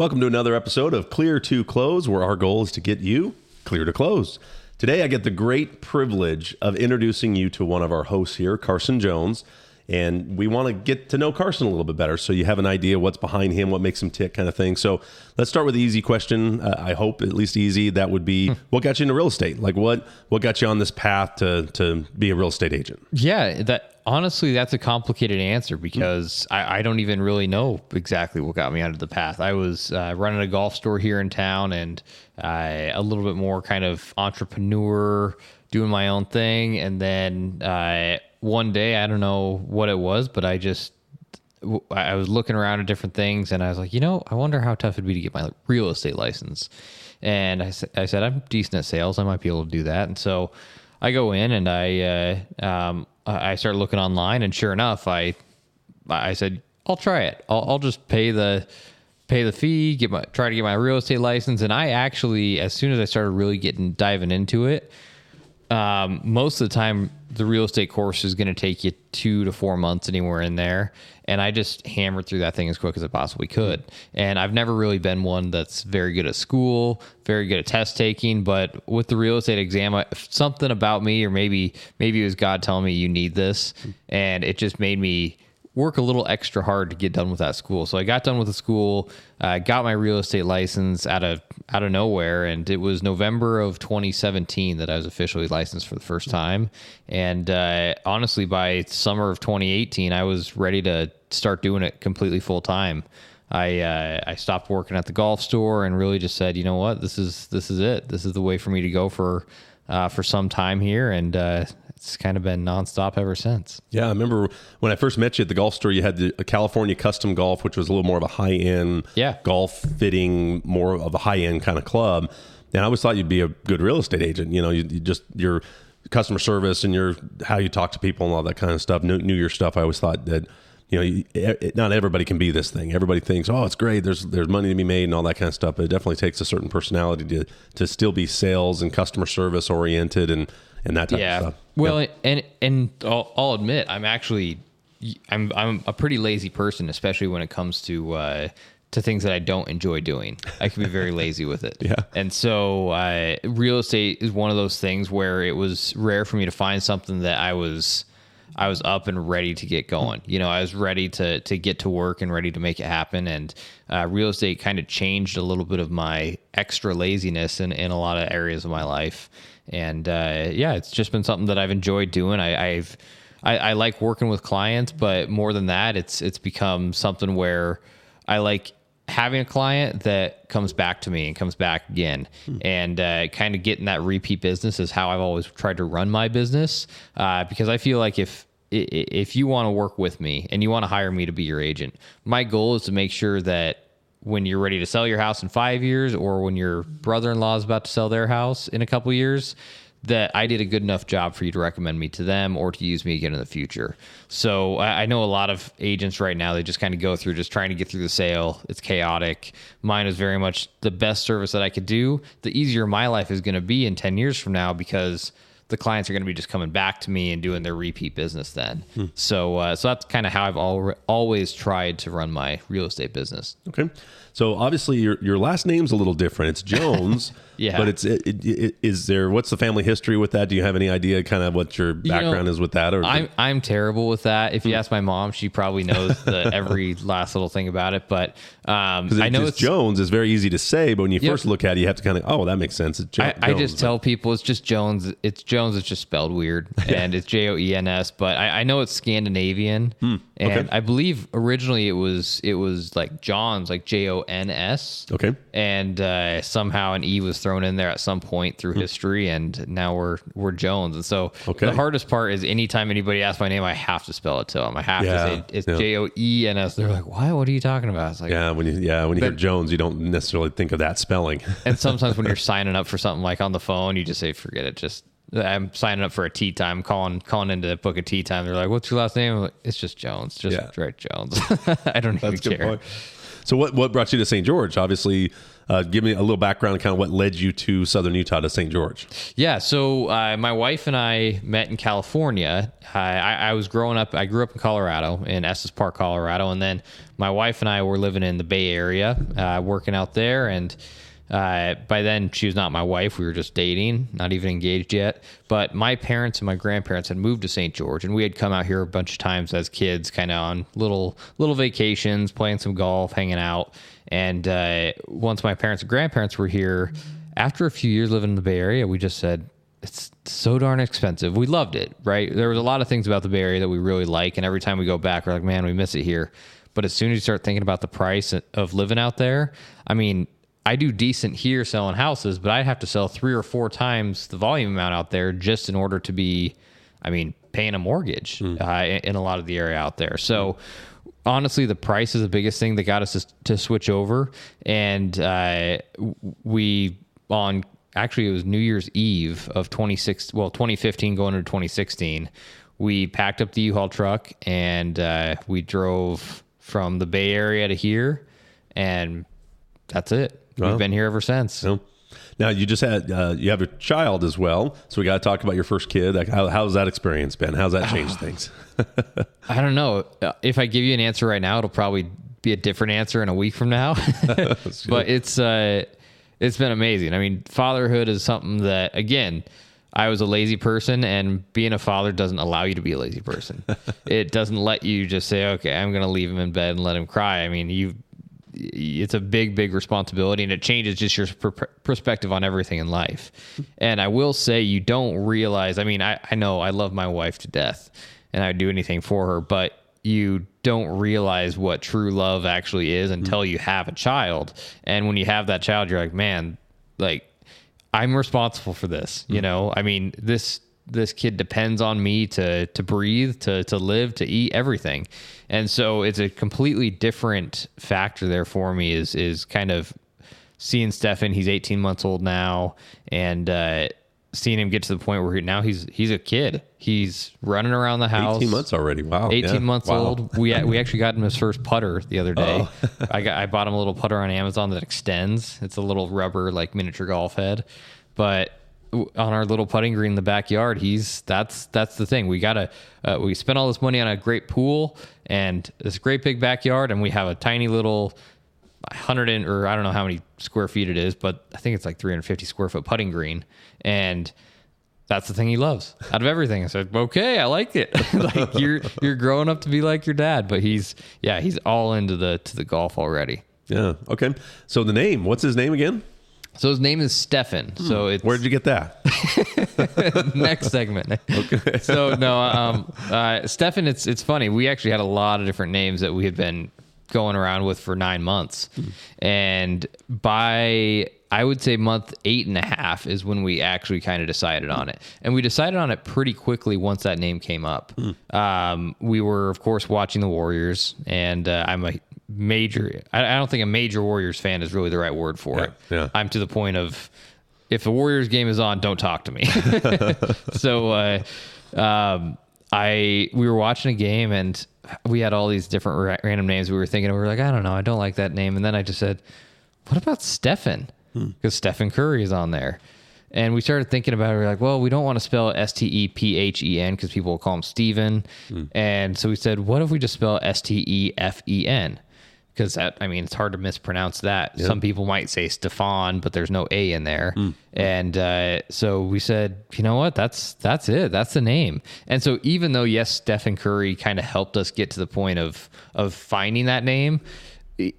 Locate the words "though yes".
532.72-533.10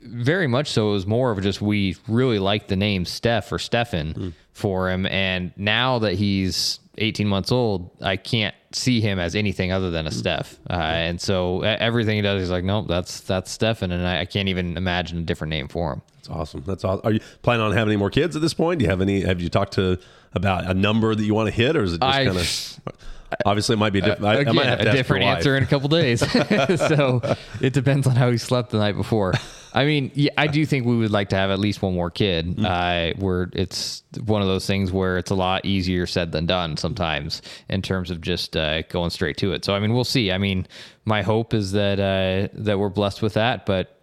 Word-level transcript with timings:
very 0.03 0.45
much 0.45 0.67
so 0.69 0.89
it 0.89 0.93
was 0.93 1.07
more 1.07 1.31
of 1.31 1.41
just 1.41 1.59
we 1.59 1.95
really 2.07 2.37
liked 2.37 2.67
the 2.67 2.75
name 2.75 3.05
Steph 3.05 3.51
or 3.51 3.57
Stefen 3.57 4.13
mm. 4.13 4.33
for 4.53 4.91
him. 4.91 5.07
And 5.07 5.53
now 5.57 5.97
that 5.99 6.13
he's 6.13 6.80
18 6.97 7.27
months 7.27 7.51
old, 7.51 7.89
I 8.01 8.17
can't 8.17 8.55
see 8.73 9.01
him 9.01 9.19
as 9.19 9.35
anything 9.35 9.71
other 9.71 9.91
than 9.91 10.07
a 10.07 10.11
Steph. 10.11 10.59
Uh, 10.69 10.73
and 10.73 11.21
so 11.21 11.61
everything 11.61 12.15
he 12.17 12.21
does, 12.21 12.41
he's 12.41 12.51
like, 12.51 12.63
nope, 12.63 12.87
that's 12.87 13.21
that's 13.21 13.55
Stefen, 13.55 13.91
and 13.91 14.05
I, 14.05 14.21
I, 14.21 14.25
can't 14.25 14.49
even 14.49 14.77
imagine 14.77 15.19
a 15.19 15.21
different 15.21 15.49
name 15.49 15.67
for 15.67 15.93
him. 15.93 16.01
That's 16.17 16.29
awesome. 16.29 16.63
That's 16.65 16.83
awesome. 16.83 17.05
Are 17.05 17.11
you 17.11 17.19
planning 17.41 17.65
on 17.65 17.71
having 17.71 17.91
any 17.93 17.97
more 17.97 18.09
kids 18.09 18.35
at 18.35 18.41
this 18.41 18.53
point? 18.53 18.79
Do 18.79 18.83
you 18.83 18.89
have 18.89 19.01
any? 19.01 19.21
Have 19.21 19.41
you 19.41 19.49
talked 19.49 19.73
to 19.73 19.97
about 20.33 20.65
a 20.65 20.73
number 20.73 21.13
that 21.15 21.23
you 21.23 21.33
want 21.33 21.47
to 21.49 21.55
hit, 21.55 21.75
or 21.75 21.83
is 21.83 21.93
it 21.93 22.01
just 22.01 22.13
kind 22.13 22.37
of? 22.37 22.95
Obviously, 23.45 23.73
it 23.73 23.77
might 23.77 23.93
be 23.93 23.99
a, 23.99 24.01
diff- 24.01 24.21
uh, 24.21 24.27
again, 24.27 24.87
a 24.87 24.91
different 24.91 25.23
answer 25.23 25.55
in 25.55 25.63
a 25.63 25.65
couple 25.65 25.87
days. 25.87 26.19
so 26.77 27.21
it 27.61 27.71
depends 27.71 28.05
on 28.05 28.15
how 28.15 28.29
he 28.29 28.37
slept 28.37 28.71
the 28.71 28.77
night 28.77 28.95
before. 28.95 29.33
I 29.73 29.85
mean, 29.85 30.11
yeah, 30.13 30.31
I 30.37 30.47
do 30.47 30.65
think 30.65 30.85
we 30.85 30.97
would 30.97 31.11
like 31.11 31.29
to 31.29 31.35
have 31.35 31.49
at 31.49 31.59
least 31.59 31.81
one 31.81 31.93
more 31.93 32.11
kid. 32.11 32.57
Mm. 32.57 32.65
Uh, 32.65 33.17
where 33.19 33.49
it's 33.53 34.03
one 34.25 34.41
of 34.41 34.47
those 34.47 34.65
things 34.65 34.91
where 34.91 35.17
it's 35.17 35.31
a 35.31 35.35
lot 35.35 35.65
easier 35.65 36.05
said 36.05 36.31
than 36.31 36.45
done 36.45 36.77
sometimes 36.77 37.41
in 37.69 37.81
terms 37.81 38.11
of 38.11 38.21
just 38.21 38.57
uh, 38.57 38.81
going 38.83 39.09
straight 39.09 39.37
to 39.37 39.53
it. 39.53 39.63
So 39.65 39.73
I 39.73 39.79
mean, 39.79 39.93
we'll 39.93 40.03
see. 40.03 40.31
I 40.31 40.37
mean, 40.37 40.67
my 41.05 41.21
hope 41.21 41.53
is 41.53 41.71
that 41.71 41.99
uh, 41.99 42.49
that 42.53 42.79
we're 42.79 42.89
blessed 42.89 43.21
with 43.21 43.35
that, 43.35 43.65
but 43.65 43.97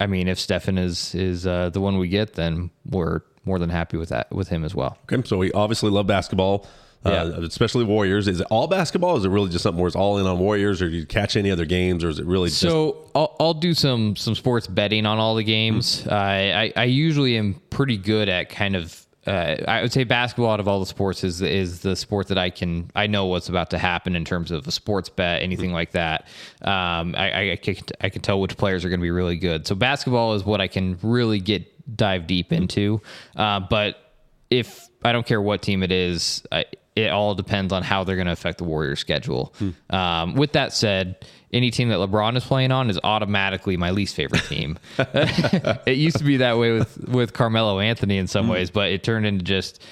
I 0.00 0.06
mean, 0.06 0.28
if 0.28 0.38
Stefen 0.38 0.78
is 0.78 1.14
is 1.14 1.46
uh, 1.46 1.70
the 1.70 1.80
one 1.80 1.98
we 1.98 2.08
get, 2.08 2.34
then 2.34 2.70
we're 2.84 3.20
more 3.44 3.58
than 3.58 3.70
happy 3.70 3.96
with 3.96 4.08
that 4.08 4.32
with 4.32 4.48
him 4.48 4.64
as 4.64 4.74
well. 4.74 4.98
Okay, 5.10 5.26
so 5.26 5.36
we 5.38 5.52
obviously 5.52 5.90
love 5.90 6.06
basketball. 6.06 6.66
Uh, 7.04 7.10
Yeah. 7.10 7.44
especially 7.46 7.84
Warriors. 7.84 8.28
Is 8.28 8.40
it 8.40 8.46
all 8.50 8.66
basketball? 8.66 9.16
Is 9.16 9.24
it 9.24 9.28
really 9.28 9.50
just 9.50 9.62
something 9.62 9.80
where 9.80 9.86
it's 9.88 9.96
all 9.96 10.18
in 10.18 10.26
on 10.26 10.38
Warriors, 10.38 10.80
or 10.80 10.88
do 10.88 10.96
you 10.96 11.04
catch 11.06 11.36
any 11.36 11.50
other 11.50 11.64
games, 11.66 12.02
or 12.02 12.08
is 12.08 12.18
it 12.18 12.24
really 12.26 12.48
just 12.48 12.60
So 12.62 13.10
I'll, 13.14 13.36
I'll 13.38 13.54
do 13.54 13.74
some 13.74 14.16
some 14.16 14.34
sports 14.34 14.66
betting 14.66 15.04
on 15.06 15.18
all 15.18 15.34
the 15.34 15.44
games. 15.44 16.06
Uh, 16.06 16.14
I 16.14 16.72
I 16.76 16.84
usually 16.84 17.36
am 17.36 17.60
pretty 17.70 17.96
good 17.98 18.28
at 18.28 18.48
kind 18.48 18.74
of. 18.76 19.00
Uh, 19.26 19.56
I 19.66 19.80
would 19.80 19.90
say 19.90 20.04
basketball 20.04 20.50
out 20.50 20.60
of 20.60 20.68
all 20.68 20.80
the 20.80 20.84
sports 20.86 21.24
is 21.24 21.40
is 21.40 21.80
the 21.80 21.96
sport 21.96 22.28
that 22.28 22.36
I 22.36 22.50
can 22.50 22.90
I 22.94 23.06
know 23.06 23.24
what's 23.24 23.48
about 23.48 23.70
to 23.70 23.78
happen 23.78 24.16
in 24.16 24.24
terms 24.26 24.50
of 24.50 24.66
a 24.66 24.70
sports 24.70 25.08
bet 25.08 25.40
anything 25.42 25.72
like 25.72 25.92
that. 25.92 26.26
Um, 26.60 27.14
I, 27.16 27.52
I 27.52 27.56
can 27.56 27.76
I 28.02 28.10
can 28.10 28.20
tell 28.20 28.38
which 28.38 28.58
players 28.58 28.84
are 28.84 28.90
going 28.90 29.00
to 29.00 29.02
be 29.04 29.10
really 29.10 29.36
good. 29.36 29.66
So 29.66 29.74
basketball 29.74 30.34
is 30.34 30.44
what 30.44 30.60
I 30.60 30.68
can 30.68 30.98
really 31.02 31.40
get 31.40 31.96
dive 31.96 32.26
deep 32.26 32.52
into. 32.52 33.00
Uh, 33.34 33.60
but 33.60 33.96
if 34.50 34.88
I 35.02 35.12
don't 35.12 35.26
care 35.26 35.40
what 35.40 35.62
team 35.62 35.82
it 35.82 35.90
is, 35.90 36.42
I, 36.52 36.66
it 36.96 37.10
all 37.10 37.34
depends 37.34 37.72
on 37.72 37.82
how 37.82 38.04
they're 38.04 38.16
going 38.16 38.26
to 38.26 38.32
affect 38.32 38.58
the 38.58 38.64
Warriors' 38.64 39.00
schedule. 39.00 39.52
Um, 39.90 40.34
with 40.34 40.52
that 40.52 40.72
said, 40.72 41.24
any 41.52 41.70
team 41.70 41.88
that 41.88 41.98
LeBron 41.98 42.36
is 42.36 42.44
playing 42.44 42.72
on 42.72 42.90
is 42.90 42.98
automatically 43.02 43.76
my 43.76 43.90
least 43.90 44.14
favorite 44.14 44.44
team. 44.44 44.78
it 44.98 45.96
used 45.96 46.18
to 46.18 46.24
be 46.24 46.38
that 46.38 46.58
way 46.58 46.72
with 46.72 47.08
with 47.08 47.32
Carmelo 47.32 47.80
Anthony 47.80 48.18
in 48.18 48.26
some 48.26 48.48
ways, 48.48 48.70
but 48.70 48.90
it 48.90 49.02
turned 49.02 49.26
into 49.26 49.44
just 49.44 49.82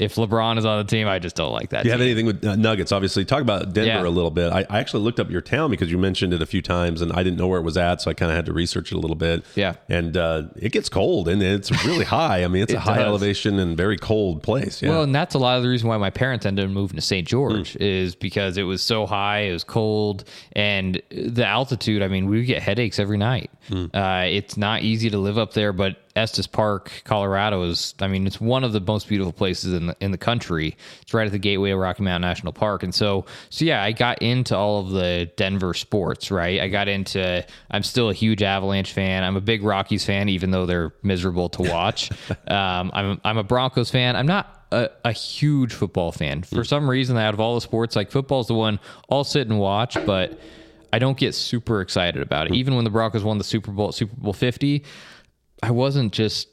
if 0.00 0.14
LeBron 0.14 0.56
is 0.58 0.64
on 0.64 0.78
the 0.78 0.90
team, 0.90 1.06
I 1.06 1.18
just 1.18 1.36
don't 1.36 1.52
like 1.52 1.68
that. 1.70 1.82
Do 1.82 1.88
you 1.88 1.92
have 1.92 2.00
anything 2.00 2.24
with 2.26 2.44
uh, 2.44 2.56
Nuggets? 2.56 2.92
Obviously, 2.92 3.24
talk 3.26 3.42
about 3.42 3.72
Denver 3.74 3.88
Yeah. 3.88 4.02
a 4.02 4.08
little 4.08 4.30
bit. 4.30 4.50
I, 4.52 4.64
I 4.70 4.78
actually 4.80 5.02
looked 5.02 5.20
up 5.20 5.30
your 5.30 5.42
town 5.42 5.70
because 5.70 5.90
you 5.90 5.98
mentioned 5.98 6.32
it 6.32 6.40
a 6.40 6.46
few 6.46 6.62
times, 6.62 7.02
and 7.02 7.12
I 7.12 7.22
didn't 7.22 7.36
know 7.36 7.46
where 7.46 7.60
it 7.60 7.62
was 7.62 7.76
at, 7.76 8.00
so 8.00 8.10
I 8.10 8.14
kind 8.14 8.30
of 8.30 8.36
had 8.36 8.46
to 8.46 8.52
research 8.54 8.90
it 8.90 8.94
a 8.94 8.98
little 8.98 9.16
bit. 9.16 9.44
Yeah. 9.54 9.74
and 9.90 10.16
uh, 10.16 10.44
it 10.56 10.72
gets 10.72 10.88
cold, 10.88 11.28
and 11.28 11.42
it's 11.42 11.70
really 11.84 12.04
high. 12.06 12.42
I 12.42 12.48
mean, 12.48 12.62
it's 12.62 12.72
a 12.74 12.80
high 12.80 12.96
does. 12.98 13.06
elevation 13.06 13.58
and 13.58 13.76
very 13.76 13.98
cold 13.98 14.42
place. 14.42 14.80
Yeah. 14.82 14.88
Well, 14.90 15.02
and 15.02 15.14
that's 15.14 15.34
a 15.34 15.38
lot 15.38 15.58
of 15.58 15.62
the 15.62 15.68
reason 15.68 15.88
why 15.88 15.98
my 15.98 16.10
parents 16.10 16.46
ended 16.46 16.64
up 16.64 16.70
moving 16.70 16.96
to 16.96 17.02
St. 17.02 17.28
George 17.28 17.72
Hmm. 17.74 17.82
is 17.82 18.14
because 18.14 18.56
it 18.56 18.62
was 18.62 18.82
so 18.82 19.04
high, 19.06 19.40
it 19.40 19.52
was 19.52 19.64
cold, 19.64 20.24
and 20.52 21.00
the 21.10 21.46
altitude. 21.46 22.02
I 22.02 22.08
mean, 22.08 22.26
we 22.28 22.38
would 22.38 22.46
get 22.46 22.62
headaches 22.62 22.98
every 22.98 23.18
night. 23.18 23.50
Hmm. 23.68 23.86
Uh, 23.92 24.24
it's 24.26 24.56
not 24.56 24.82
easy 24.82 25.10
to 25.10 25.18
live 25.18 25.38
up 25.38 25.52
there, 25.52 25.72
but 25.72 25.96
Estes 26.14 26.46
Park, 26.46 27.02
Colorado 27.04 27.62
is. 27.64 27.94
I 28.00 28.08
mean, 28.08 28.26
it's 28.26 28.40
one 28.40 28.64
of 28.64 28.72
the 28.72 28.80
most 28.80 29.08
beautiful 29.08 29.32
places 29.32 29.72
in 29.72 29.86
the 29.86 29.96
in 30.00 30.10
the 30.10 30.18
country. 30.18 30.76
It's 31.00 31.14
right 31.14 31.26
at 31.26 31.32
the 31.32 31.38
gateway 31.38 31.70
of 31.70 31.78
Rocky 31.78 32.02
Mountain 32.02 32.28
National 32.28 32.52
Park, 32.52 32.82
and 32.82 32.94
so 32.94 33.24
so 33.50 33.64
yeah, 33.64 33.82
I 33.82 33.92
got 33.92 34.20
into 34.20 34.56
all 34.56 34.80
of 34.80 34.90
the 34.90 35.30
Denver 35.36 35.74
sports. 35.74 36.30
Right, 36.30 36.60
I 36.60 36.68
got 36.68 36.88
into. 36.88 37.44
I'm 37.70 37.82
still 37.82 38.10
a 38.10 38.14
huge 38.14 38.42
Avalanche 38.42 38.92
fan. 38.92 39.24
I'm 39.24 39.36
a 39.36 39.40
big 39.40 39.62
Rockies 39.62 40.04
fan, 40.04 40.28
even 40.28 40.50
though 40.50 40.66
they're 40.66 40.92
miserable 41.02 41.48
to 41.50 41.62
watch. 41.62 42.10
um, 42.46 42.90
I'm 42.94 43.20
I'm 43.24 43.38
a 43.38 43.44
Broncos 43.44 43.90
fan. 43.90 44.16
I'm 44.16 44.26
not 44.26 44.66
a, 44.72 44.90
a 45.04 45.12
huge 45.12 45.72
football 45.72 46.12
fan. 46.12 46.42
For 46.42 46.64
some 46.64 46.88
reason, 46.88 47.16
out 47.16 47.34
of 47.34 47.40
all 47.40 47.54
the 47.54 47.60
sports, 47.60 47.96
like 47.96 48.10
football's 48.10 48.48
the 48.48 48.54
one 48.54 48.80
I'll 49.10 49.24
sit 49.24 49.46
and 49.48 49.58
watch, 49.58 49.96
but 50.06 50.38
I 50.92 50.98
don't 50.98 51.16
get 51.16 51.34
super 51.34 51.80
excited 51.80 52.22
about 52.22 52.48
it. 52.48 52.54
Even 52.54 52.74
when 52.74 52.84
the 52.84 52.90
Broncos 52.90 53.24
won 53.24 53.38
the 53.38 53.44
Super 53.44 53.70
Bowl, 53.70 53.92
Super 53.92 54.14
Bowl 54.16 54.32
50, 54.32 54.84
I 55.62 55.70
wasn't 55.70 56.12
just 56.12 56.48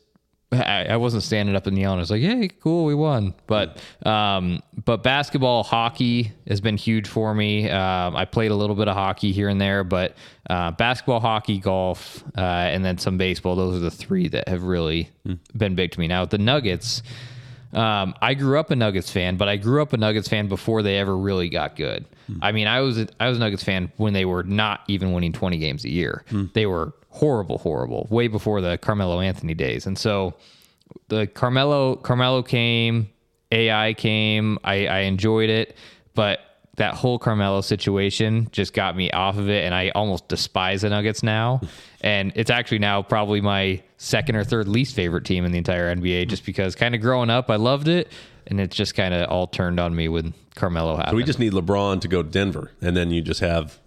I, 0.51 0.85
I 0.85 0.97
wasn't 0.97 1.21
standing 1.21 1.55
up 1.55 1.67
and 1.67 1.77
yelling. 1.77 1.99
I 1.99 2.01
was 2.01 2.09
like, 2.09 2.21
"Hey, 2.21 2.47
cool, 2.47 2.85
we 2.85 2.95
won!" 2.95 3.35
But 3.45 3.81
um, 4.05 4.63
but 4.83 5.03
basketball, 5.03 5.63
hockey 5.63 6.31
has 6.47 6.59
been 6.59 6.75
huge 6.75 7.07
for 7.07 7.35
me. 7.35 7.69
Um, 7.69 8.15
I 8.15 8.25
played 8.25 8.49
a 8.49 8.55
little 8.55 8.75
bit 8.75 8.87
of 8.87 8.95
hockey 8.95 9.31
here 9.31 9.49
and 9.49 9.61
there, 9.61 9.83
but 9.83 10.15
uh, 10.49 10.71
basketball, 10.71 11.19
hockey, 11.19 11.59
golf, 11.59 12.23
uh, 12.35 12.41
and 12.41 12.83
then 12.83 12.97
some 12.97 13.17
baseball. 13.17 13.55
Those 13.55 13.75
are 13.75 13.79
the 13.79 13.91
three 13.91 14.27
that 14.29 14.47
have 14.47 14.63
really 14.63 15.11
been 15.55 15.75
big 15.75 15.91
to 15.91 15.99
me. 15.99 16.07
Now 16.07 16.25
the 16.25 16.39
Nuggets. 16.39 17.03
Um, 17.71 18.15
I 18.19 18.33
grew 18.33 18.59
up 18.59 18.71
a 18.71 18.75
Nuggets 18.75 19.11
fan, 19.11 19.37
but 19.37 19.47
I 19.47 19.55
grew 19.55 19.83
up 19.83 19.93
a 19.93 19.97
Nuggets 19.97 20.27
fan 20.27 20.47
before 20.47 20.81
they 20.81 20.97
ever 20.97 21.15
really 21.15 21.49
got 21.49 21.75
good. 21.75 22.03
I 22.41 22.51
mean, 22.51 22.65
I 22.65 22.81
was 22.81 22.97
a, 22.97 23.07
I 23.19 23.29
was 23.29 23.37
a 23.37 23.39
Nuggets 23.39 23.63
fan 23.63 23.91
when 23.97 24.13
they 24.13 24.25
were 24.25 24.41
not 24.41 24.81
even 24.87 25.13
winning 25.13 25.33
20 25.33 25.57
games 25.59 25.85
a 25.85 25.89
year. 25.89 26.23
They 26.53 26.65
were 26.65 26.93
horrible, 27.19 27.57
horrible, 27.57 28.07
way 28.09 28.29
before 28.29 28.61
the 28.61 28.77
Carmelo 28.77 29.19
Anthony 29.19 29.53
days. 29.53 29.85
And 29.85 29.97
so 29.97 30.35
the 31.09 31.27
Carmelo 31.27 31.97
Carmelo 31.97 32.41
came, 32.41 33.09
AI 33.51 33.93
came. 33.93 34.57
I, 34.63 34.87
I 34.87 34.99
enjoyed 34.99 35.49
it, 35.49 35.75
but 36.15 36.39
that 36.77 36.93
whole 36.93 37.19
Carmelo 37.19 37.59
situation 37.59 38.47
just 38.53 38.73
got 38.73 38.95
me 38.95 39.11
off 39.11 39.37
of 39.37 39.49
it, 39.49 39.65
and 39.65 39.75
I 39.75 39.89
almost 39.89 40.29
despise 40.29 40.83
the 40.83 40.89
Nuggets 40.89 41.21
now. 41.21 41.59
And 41.99 42.31
it's 42.35 42.49
actually 42.49 42.79
now 42.79 43.01
probably 43.01 43.41
my 43.41 43.83
second 43.97 44.37
or 44.37 44.45
third 44.45 44.69
least 44.69 44.95
favorite 44.95 45.25
team 45.25 45.43
in 45.43 45.51
the 45.51 45.57
entire 45.57 45.93
NBA, 45.93 46.29
just 46.29 46.45
because 46.45 46.73
kind 46.73 46.95
of 46.95 47.01
growing 47.01 47.29
up 47.29 47.49
I 47.49 47.57
loved 47.57 47.89
it, 47.89 48.09
and 48.47 48.61
it's 48.61 48.77
just 48.77 48.95
kind 48.95 49.13
of 49.13 49.29
all 49.29 49.45
turned 49.45 49.77
on 49.77 49.93
me 49.93 50.07
when 50.07 50.33
Carmelo 50.55 50.95
happened. 50.95 51.17
we 51.17 51.23
just 51.25 51.37
need 51.37 51.51
LeBron 51.51 51.99
to 51.99 52.07
go 52.07 52.23
to 52.23 52.29
Denver, 52.29 52.71
and 52.81 52.95
then 52.95 53.11
you 53.11 53.21
just 53.21 53.41
have 53.41 53.77